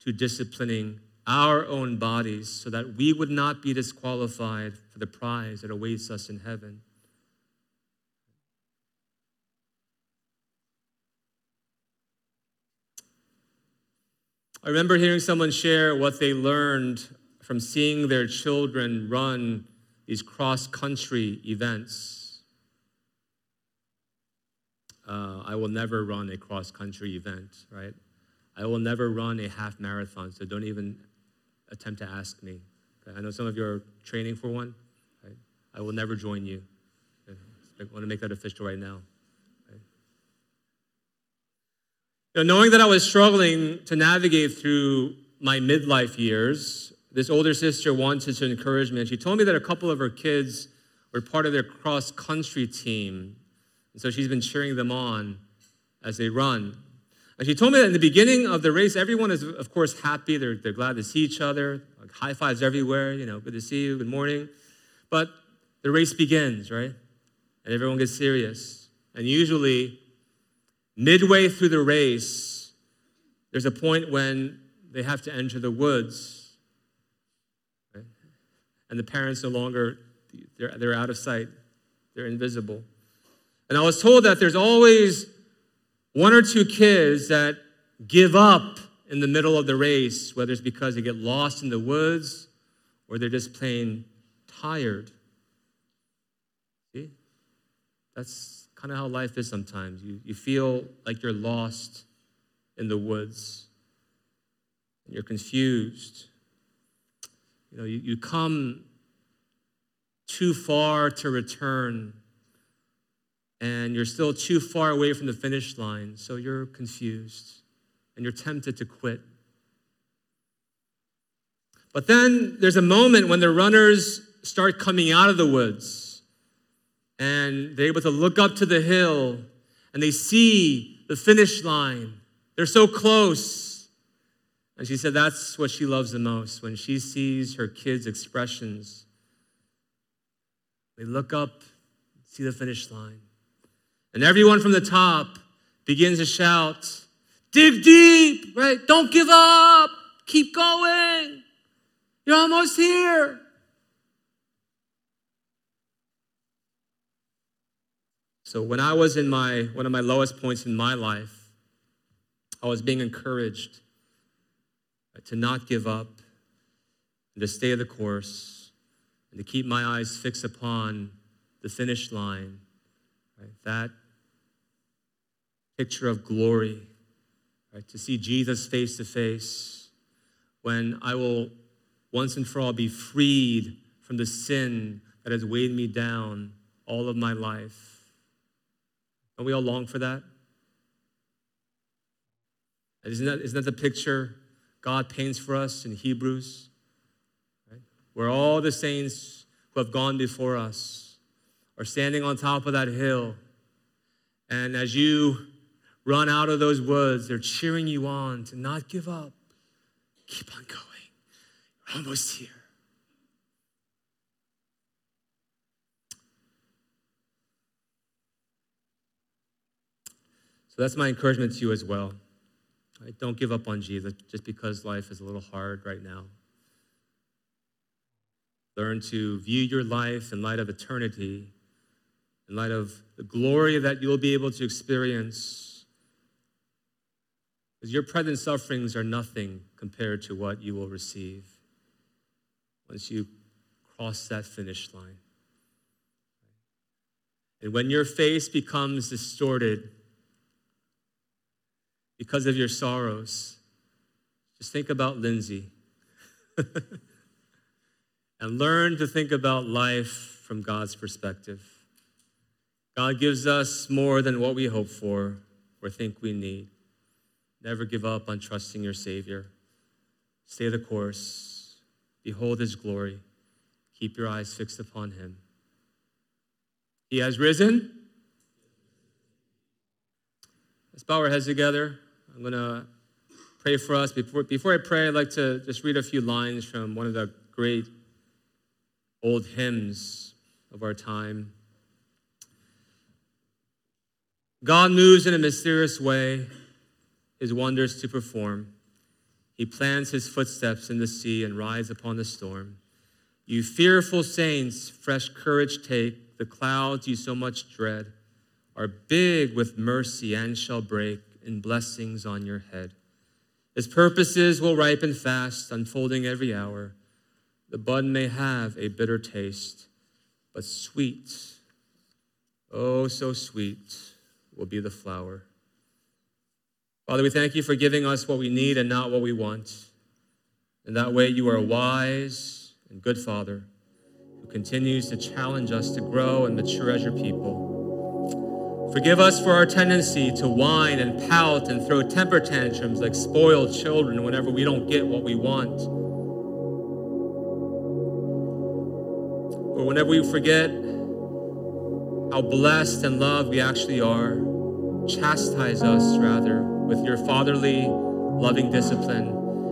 to 0.00 0.12
disciplining 0.12 1.00
our 1.26 1.66
own 1.66 1.96
bodies 1.96 2.48
so 2.48 2.70
that 2.70 2.94
we 2.94 3.12
would 3.12 3.30
not 3.30 3.60
be 3.60 3.74
disqualified 3.74 4.78
for 4.92 5.00
the 5.00 5.06
prize 5.06 5.62
that 5.62 5.70
awaits 5.72 6.10
us 6.10 6.28
in 6.28 6.40
heaven? 6.40 6.82
I 14.62 14.68
remember 14.68 14.96
hearing 14.96 15.20
someone 15.20 15.50
share 15.50 15.96
what 15.96 16.18
they 16.18 16.34
learned 16.34 17.15
from 17.46 17.60
seeing 17.60 18.08
their 18.08 18.26
children 18.26 19.08
run 19.08 19.64
these 20.06 20.20
cross 20.20 20.66
country 20.66 21.40
events. 21.46 22.40
Uh, 25.08 25.42
I 25.46 25.54
will 25.54 25.68
never 25.68 26.04
run 26.04 26.28
a 26.30 26.36
cross 26.36 26.72
country 26.72 27.14
event, 27.14 27.50
right? 27.70 27.94
I 28.56 28.66
will 28.66 28.80
never 28.80 29.10
run 29.10 29.38
a 29.38 29.48
half 29.48 29.78
marathon, 29.78 30.32
so 30.32 30.44
don't 30.44 30.64
even 30.64 30.98
attempt 31.70 32.00
to 32.00 32.08
ask 32.08 32.42
me. 32.42 32.58
Okay? 33.06 33.16
I 33.16 33.20
know 33.20 33.30
some 33.30 33.46
of 33.46 33.56
you 33.56 33.64
are 33.64 33.82
training 34.04 34.34
for 34.34 34.48
one. 34.48 34.74
Right? 35.22 35.36
I 35.72 35.82
will 35.82 35.92
never 35.92 36.16
join 36.16 36.44
you. 36.44 36.64
Okay? 37.28 37.38
I 37.80 37.84
want 37.92 38.02
to 38.02 38.08
make 38.08 38.20
that 38.22 38.32
official 38.32 38.66
right 38.66 38.78
now. 38.78 38.98
You 42.34 42.42
know, 42.42 42.54
knowing 42.56 42.72
that 42.72 42.80
I 42.80 42.86
was 42.86 43.08
struggling 43.08 43.78
to 43.84 43.94
navigate 43.94 44.58
through 44.58 45.14
my 45.40 45.58
midlife 45.60 46.18
years, 46.18 46.92
this 47.16 47.30
older 47.30 47.54
sister 47.54 47.94
wanted 47.94 48.36
to 48.36 48.44
encourage 48.44 48.92
me, 48.92 49.00
and 49.00 49.08
she 49.08 49.16
told 49.16 49.38
me 49.38 49.44
that 49.44 49.54
a 49.54 49.60
couple 49.60 49.90
of 49.90 49.98
her 49.98 50.10
kids 50.10 50.68
were 51.14 51.22
part 51.22 51.46
of 51.46 51.52
their 51.54 51.62
cross 51.62 52.10
country 52.10 52.66
team. 52.66 53.36
And 53.94 54.02
so 54.02 54.10
she's 54.10 54.28
been 54.28 54.42
cheering 54.42 54.76
them 54.76 54.92
on 54.92 55.38
as 56.04 56.18
they 56.18 56.28
run. 56.28 56.76
And 57.38 57.48
she 57.48 57.54
told 57.54 57.72
me 57.72 57.78
that 57.78 57.86
in 57.86 57.94
the 57.94 57.98
beginning 57.98 58.46
of 58.46 58.60
the 58.60 58.70
race, 58.70 58.96
everyone 58.96 59.30
is, 59.30 59.42
of 59.42 59.72
course, 59.72 59.98
happy. 60.02 60.36
They're, 60.36 60.56
they're 60.56 60.74
glad 60.74 60.96
to 60.96 61.02
see 61.02 61.20
each 61.20 61.40
other. 61.40 61.84
Like 61.98 62.12
high 62.12 62.34
fives 62.34 62.62
everywhere, 62.62 63.14
you 63.14 63.24
know, 63.24 63.40
good 63.40 63.54
to 63.54 63.62
see 63.62 63.86
you, 63.86 63.96
good 63.96 64.08
morning. 64.08 64.50
But 65.08 65.30
the 65.80 65.90
race 65.90 66.12
begins, 66.12 66.70
right? 66.70 66.92
And 67.64 67.74
everyone 67.74 67.96
gets 67.96 68.14
serious. 68.14 68.90
And 69.14 69.26
usually, 69.26 69.98
midway 70.98 71.48
through 71.48 71.70
the 71.70 71.80
race, 71.80 72.72
there's 73.52 73.64
a 73.64 73.70
point 73.70 74.12
when 74.12 74.60
they 74.92 75.02
have 75.02 75.22
to 75.22 75.34
enter 75.34 75.58
the 75.58 75.70
woods 75.70 76.45
and 78.96 79.06
the 79.06 79.10
parents 79.12 79.42
no 79.42 79.50
longer 79.50 79.98
they're, 80.58 80.72
they're 80.78 80.94
out 80.94 81.10
of 81.10 81.18
sight. 81.18 81.48
They're 82.14 82.26
invisible. 82.26 82.82
And 83.68 83.76
i 83.76 83.82
was 83.82 84.00
told 84.00 84.24
that 84.24 84.40
there's 84.40 84.56
always 84.56 85.26
one 86.14 86.32
or 86.32 86.40
two 86.40 86.64
kids 86.64 87.28
that 87.28 87.58
give 88.06 88.34
up 88.34 88.78
in 89.10 89.20
the 89.20 89.26
middle 89.26 89.58
of 89.58 89.66
the 89.66 89.76
race 89.76 90.34
whether 90.34 90.50
it's 90.50 90.62
because 90.62 90.94
they 90.94 91.02
get 91.02 91.16
lost 91.16 91.62
in 91.62 91.68
the 91.68 91.78
woods 91.78 92.48
or 93.08 93.18
they're 93.18 93.28
just 93.28 93.52
plain 93.52 94.06
tired. 94.62 95.10
See? 96.94 97.10
That's 98.14 98.68
kind 98.76 98.92
of 98.92 98.96
how 98.96 99.08
life 99.08 99.36
is 99.36 99.48
sometimes. 99.48 100.02
You, 100.02 100.20
you 100.24 100.32
feel 100.32 100.84
like 101.04 101.22
you're 101.22 101.34
lost 101.34 102.04
in 102.78 102.88
the 102.88 102.96
woods 102.96 103.66
you're 105.08 105.22
confused 105.22 106.26
you 107.70 107.78
know, 107.78 107.84
you, 107.84 107.98
you 107.98 108.16
come 108.16 108.84
too 110.26 110.54
far 110.54 111.10
to 111.10 111.30
return, 111.30 112.12
and 113.60 113.94
you're 113.94 114.04
still 114.04 114.34
too 114.34 114.60
far 114.60 114.90
away 114.90 115.12
from 115.12 115.26
the 115.26 115.32
finish 115.32 115.78
line, 115.78 116.16
so 116.16 116.36
you're 116.36 116.66
confused 116.66 117.62
and 118.16 118.24
you're 118.24 118.32
tempted 118.32 118.76
to 118.78 118.84
quit. 118.84 119.20
But 121.92 122.06
then 122.06 122.58
there's 122.60 122.76
a 122.76 122.82
moment 122.82 123.28
when 123.28 123.40
the 123.40 123.50
runners 123.50 124.20
start 124.42 124.78
coming 124.78 125.12
out 125.12 125.30
of 125.30 125.36
the 125.36 125.46
woods 125.46 126.22
and 127.18 127.76
they're 127.76 127.86
able 127.86 128.02
to 128.02 128.10
look 128.10 128.38
up 128.38 128.56
to 128.56 128.66
the 128.66 128.80
hill 128.80 129.38
and 129.94 130.02
they 130.02 130.10
see 130.10 131.00
the 131.08 131.16
finish 131.16 131.64
line. 131.64 132.20
They're 132.54 132.66
so 132.66 132.86
close. 132.86 133.75
And 134.78 134.86
she 134.86 134.96
said 134.96 135.14
that's 135.14 135.58
what 135.58 135.70
she 135.70 135.86
loves 135.86 136.12
the 136.12 136.18
most 136.18 136.62
when 136.62 136.76
she 136.76 136.98
sees 136.98 137.56
her 137.56 137.66
kids' 137.66 138.06
expressions. 138.06 139.06
They 140.98 141.04
look 141.04 141.32
up, 141.32 141.62
see 142.26 142.42
the 142.42 142.52
finish 142.52 142.90
line. 142.90 143.20
And 144.12 144.22
everyone 144.22 144.60
from 144.60 144.72
the 144.72 144.80
top 144.80 145.38
begins 145.84 146.18
to 146.18 146.26
shout, 146.26 147.06
Dig 147.52 147.82
deep, 147.82 148.54
right? 148.54 148.78
Don't 148.86 149.10
give 149.10 149.28
up. 149.30 149.88
Keep 150.26 150.54
going. 150.54 151.42
You're 152.26 152.36
almost 152.36 152.76
here. 152.76 153.40
So 158.44 158.62
when 158.62 158.78
I 158.78 158.92
was 158.92 159.16
in 159.16 159.28
my 159.28 159.68
one 159.72 159.86
of 159.86 159.92
my 159.92 160.00
lowest 160.00 160.40
points 160.40 160.66
in 160.66 160.76
my 160.76 160.92
life, 160.92 161.50
I 162.62 162.66
was 162.66 162.82
being 162.82 163.00
encouraged 163.00 163.80
Uh, 165.16 165.20
to 165.24 165.36
not 165.36 165.66
give 165.66 165.86
up 165.86 166.08
and 167.34 167.40
to 167.40 167.48
stay 167.48 167.74
the 167.74 167.84
course 167.84 168.70
and 169.30 169.38
to 169.38 169.44
keep 169.44 169.66
my 169.66 169.84
eyes 169.84 170.16
fixed 170.16 170.44
upon 170.44 171.10
the 171.62 171.68
finish 171.68 172.12
line. 172.12 172.58
Right? 173.40 173.50
That 173.64 173.90
picture 175.78 176.08
of 176.08 176.24
glory, 176.24 176.82
right? 177.72 177.86
to 177.88 177.98
see 177.98 178.18
Jesus 178.18 178.66
face 178.66 178.96
to 178.96 179.04
face 179.04 179.88
when 180.62 180.98
I 181.02 181.14
will 181.14 181.50
once 182.12 182.36
and 182.36 182.46
for 182.46 182.60
all 182.60 182.72
be 182.72 182.88
freed 182.88 183.76
from 184.00 184.16
the 184.16 184.26
sin 184.26 185.02
that 185.22 185.32
has 185.32 185.44
weighed 185.44 185.72
me 185.72 185.86
down 185.86 186.52
all 186.86 187.08
of 187.08 187.16
my 187.16 187.32
life. 187.32 188.12
Don't 189.36 189.46
we 189.46 189.52
all 189.52 189.60
long 189.60 189.86
for 189.86 189.98
that? 189.98 190.22
Isn't 193.04 193.26
that, 193.26 193.40
isn't 193.40 193.54
that 193.54 193.70
the 193.70 193.80
picture 193.80 194.36
God 194.86 195.08
paints 195.08 195.36
for 195.36 195.56
us 195.56 195.84
in 195.84 195.96
Hebrews? 195.96 196.68
Right? 197.68 197.80
Where 198.14 198.28
all 198.28 198.60
the 198.60 198.70
saints 198.70 199.44
who 199.74 199.80
have 199.80 199.90
gone 199.90 200.16
before 200.16 200.56
us 200.56 201.16
are 201.76 201.84
standing 201.84 202.22
on 202.22 202.36
top 202.36 202.66
of 202.66 202.72
that 202.74 202.86
hill. 202.86 203.34
And 204.48 204.76
as 204.76 204.94
you 204.94 205.38
run 206.04 206.28
out 206.28 206.48
of 206.48 206.60
those 206.60 206.80
woods, 206.80 207.26
they're 207.26 207.40
cheering 207.40 207.88
you 207.88 208.06
on 208.06 208.44
to 208.44 208.56
not 208.56 208.88
give 208.88 209.08
up. 209.08 209.32
Keep 210.28 210.54
on 210.54 210.62
going. 210.68 210.82
You're 211.88 212.04
almost 212.04 212.36
here. 212.36 212.48
So 220.68 220.82
that's 220.82 220.96
my 220.96 221.08
encouragement 221.08 221.54
to 221.54 221.58
you 221.58 221.72
as 221.72 221.84
well. 221.84 222.12
Right? 223.06 223.16
Don't 223.20 223.38
give 223.38 223.52
up 223.52 223.68
on 223.68 223.80
Jesus 223.80 224.14
just 224.28 224.44
because 224.44 224.84
life 224.84 225.12
is 225.12 225.20
a 225.20 225.24
little 225.24 225.40
hard 225.40 225.86
right 225.86 226.02
now. 226.02 226.24
Learn 228.76 229.00
to 229.12 229.38
view 229.38 229.62
your 229.62 229.84
life 229.84 230.32
in 230.32 230.42
light 230.42 230.58
of 230.58 230.68
eternity, 230.68 231.46
in 232.48 232.56
light 232.56 232.72
of 232.72 232.92
the 233.16 233.22
glory 233.22 233.78
that 233.78 234.02
you'll 234.02 234.18
be 234.18 234.34
able 234.34 234.50
to 234.50 234.64
experience. 234.64 235.84
Because 237.78 237.92
your 237.92 238.02
present 238.02 238.40
sufferings 238.40 238.96
are 238.96 239.04
nothing 239.04 239.60
compared 239.76 240.22
to 240.22 240.34
what 240.34 240.60
you 240.60 240.74
will 240.74 240.88
receive 240.88 241.44
once 242.88 243.08
you 243.08 243.24
cross 243.96 244.26
that 244.26 244.44
finish 244.44 244.92
line. 244.92 245.18
And 247.62 247.72
when 247.72 247.88
your 247.88 248.04
face 248.04 248.48
becomes 248.48 249.10
distorted, 249.10 249.90
because 252.18 252.46
of 252.46 252.56
your 252.56 252.68
sorrows. 252.68 253.56
Just 254.58 254.72
think 254.72 254.88
about 254.88 255.18
Lindsay 255.18 255.70
and 258.40 258.58
learn 258.58 258.96
to 258.96 259.06
think 259.06 259.30
about 259.30 259.66
life 259.66 260.40
from 260.46 260.62
God's 260.62 260.96
perspective. 260.96 261.60
God 262.96 263.20
gives 263.20 263.46
us 263.46 263.90
more 263.90 264.22
than 264.22 264.40
what 264.40 264.54
we 264.54 264.66
hope 264.66 264.88
for 264.88 265.38
or 265.82 265.90
think 265.90 266.16
we 266.22 266.32
need. 266.32 266.68
Never 267.62 267.84
give 267.84 268.04
up 268.04 268.28
on 268.28 268.38
trusting 268.38 268.82
your 268.82 268.94
Savior. 268.94 269.46
Stay 270.46 270.68
the 270.68 270.78
course. 270.78 271.76
Behold 272.22 272.60
his 272.60 272.74
glory. 272.74 273.20
Keep 273.98 274.16
your 274.16 274.28
eyes 274.28 274.54
fixed 274.54 274.80
upon 274.80 275.12
him. 275.12 275.36
He 277.08 277.18
has 277.18 277.38
risen. 277.38 277.92
Let's 280.92 281.04
bow 281.04 281.18
our 281.18 281.28
heads 281.28 281.46
together. 281.46 281.98
I'm 282.36 282.42
going 282.42 282.52
to 282.52 282.86
pray 283.60 283.78
for 283.78 283.94
us. 283.94 284.12
Before, 284.12 284.42
before 284.42 284.74
I 284.74 284.76
pray, 284.76 285.08
I'd 285.08 285.14
like 285.14 285.30
to 285.30 285.60
just 285.60 285.82
read 285.84 285.96
a 285.96 286.02
few 286.02 286.20
lines 286.20 286.66
from 286.66 286.94
one 286.94 287.06
of 287.06 287.14
the 287.14 287.32
great 287.50 287.86
old 289.22 289.46
hymns 289.46 290.34
of 290.70 290.82
our 290.82 290.92
time. 290.92 291.54
God 294.62 294.90
moves 294.90 295.26
in 295.26 295.32
a 295.32 295.38
mysterious 295.38 295.98
way, 295.98 296.46
his 297.40 297.54
wonders 297.54 298.02
to 298.02 298.08
perform. 298.08 298.74
He 299.56 299.64
plants 299.64 300.10
his 300.10 300.28
footsteps 300.28 300.90
in 300.90 300.98
the 300.98 301.06
sea 301.06 301.42
and 301.42 301.56
rides 301.56 301.88
upon 301.88 302.16
the 302.16 302.24
storm. 302.26 302.76
You 303.46 303.62
fearful 303.62 304.22
saints, 304.22 304.90
fresh 304.90 305.30
courage 305.30 305.88
take. 305.88 306.36
The 306.36 306.44
clouds 306.44 307.08
you 307.08 307.16
so 307.16 307.34
much 307.34 307.74
dread 307.74 308.12
are 308.76 308.88
big 308.88 309.56
with 309.56 309.78
mercy 309.78 310.34
and 310.34 310.58
shall 310.58 310.82
break 310.82 311.20
and 311.46 311.62
blessings 311.62 312.26
on 312.26 312.44
your 312.44 312.64
head. 312.72 312.92
His 313.74 313.86
purposes 313.86 314.60
will 314.60 314.76
ripen 314.76 315.14
fast, 315.14 315.70
unfolding 315.70 316.26
every 316.26 316.54
hour. 316.54 316.94
The 317.68 317.78
bud 317.78 318.04
may 318.04 318.28
have 318.28 318.76
a 318.78 318.88
bitter 318.88 319.18
taste, 319.18 319.86
but 320.54 320.64
sweet, 320.64 321.30
oh, 322.72 323.08
so 323.08 323.32
sweet, 323.32 323.94
will 324.54 324.66
be 324.66 324.80
the 324.80 324.90
flower. 324.90 325.44
Father, 327.06 327.22
we 327.22 327.30
thank 327.30 327.54
you 327.54 327.62
for 327.62 327.74
giving 327.74 328.04
us 328.04 328.26
what 328.26 328.38
we 328.38 328.48
need 328.48 328.78
and 328.78 328.88
not 328.88 329.10
what 329.10 329.22
we 329.22 329.32
want. 329.32 329.86
In 330.86 330.94
that 330.94 331.12
way, 331.12 331.28
you 331.28 331.48
are 331.48 331.56
a 331.56 331.62
wise 331.62 332.74
and 332.90 333.02
good 333.02 333.18
Father 333.18 333.64
who 334.40 334.48
continues 334.48 335.08
to 335.10 335.16
challenge 335.16 335.70
us 335.70 335.90
to 335.92 336.00
grow 336.00 336.46
and 336.46 336.56
mature 336.56 336.90
as 336.90 337.02
your 337.02 337.12
people. 337.12 337.65
Forgive 338.92 339.20
us 339.20 339.42
for 339.42 339.52
our 339.52 339.66
tendency 339.66 340.30
to 340.32 340.48
whine 340.48 340.98
and 340.98 341.28
pout 341.28 341.68
and 341.68 341.86
throw 341.86 342.02
temper 342.02 342.40
tantrums 342.40 343.00
like 343.00 343.14
spoiled 343.14 343.74
children 343.74 344.22
whenever 344.22 344.50
we 344.50 344.64
don't 344.64 344.86
get 344.88 345.06
what 345.06 345.22
we 345.22 345.34
want. 345.34 345.80
Or 349.78 349.84
whenever 349.84 350.10
we 350.10 350.30
forget 350.30 350.70
how 352.32 352.42
blessed 352.42 353.04
and 353.04 353.20
loved 353.20 353.50
we 353.50 353.60
actually 353.60 354.00
are, 354.00 354.36
chastise 355.08 355.82
us 355.82 356.16
rather 356.18 356.62
with 356.62 357.04
your 357.04 357.16
fatherly, 357.18 357.86
loving 357.86 358.70
discipline 358.70 359.28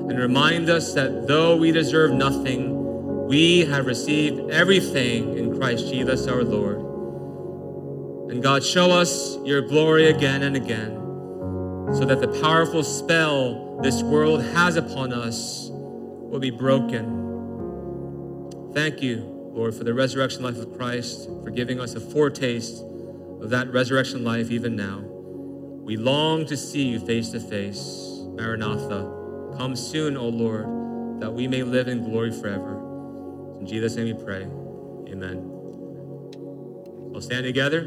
and 0.08 0.18
remind 0.18 0.68
us 0.68 0.92
that 0.92 1.26
though 1.26 1.56
we 1.56 1.72
deserve 1.72 2.12
nothing, 2.12 3.26
we 3.26 3.60
have 3.60 3.86
received 3.86 4.50
everything 4.50 5.38
in 5.38 5.56
Christ 5.56 5.88
Jesus 5.88 6.26
our 6.26 6.44
Lord. 6.44 6.93
And 8.30 8.42
God, 8.42 8.64
show 8.64 8.90
us 8.90 9.36
your 9.44 9.60
glory 9.60 10.06
again 10.08 10.42
and 10.42 10.56
again 10.56 11.04
so 11.92 12.04
that 12.04 12.20
the 12.20 12.28
powerful 12.40 12.82
spell 12.82 13.78
this 13.82 14.02
world 14.02 14.42
has 14.42 14.76
upon 14.76 15.12
us 15.12 15.68
will 15.70 16.40
be 16.40 16.50
broken. 16.50 17.22
Thank 18.72 19.02
you, 19.02 19.18
Lord, 19.52 19.74
for 19.74 19.84
the 19.84 19.94
resurrection 19.94 20.42
life 20.42 20.56
of 20.56 20.76
Christ, 20.76 21.28
for 21.44 21.50
giving 21.50 21.80
us 21.80 21.94
a 21.94 22.00
foretaste 22.00 22.82
of 23.40 23.50
that 23.50 23.72
resurrection 23.72 24.24
life 24.24 24.50
even 24.50 24.74
now. 24.74 24.98
We 24.98 25.96
long 25.96 26.46
to 26.46 26.56
see 26.56 26.82
you 26.84 26.98
face 26.98 27.28
to 27.30 27.40
face. 27.40 28.22
Maranatha, 28.34 29.54
come 29.56 29.76
soon, 29.76 30.16
O 30.16 30.28
Lord, 30.28 31.20
that 31.20 31.30
we 31.30 31.46
may 31.46 31.62
live 31.62 31.86
in 31.86 32.02
glory 32.02 32.32
forever. 32.32 32.80
In 33.60 33.66
Jesus' 33.66 33.94
name 33.94 34.16
we 34.16 34.24
pray. 34.24 34.42
Amen. 35.12 35.42
We'll 37.14 37.20
stand 37.20 37.44
together. 37.44 37.82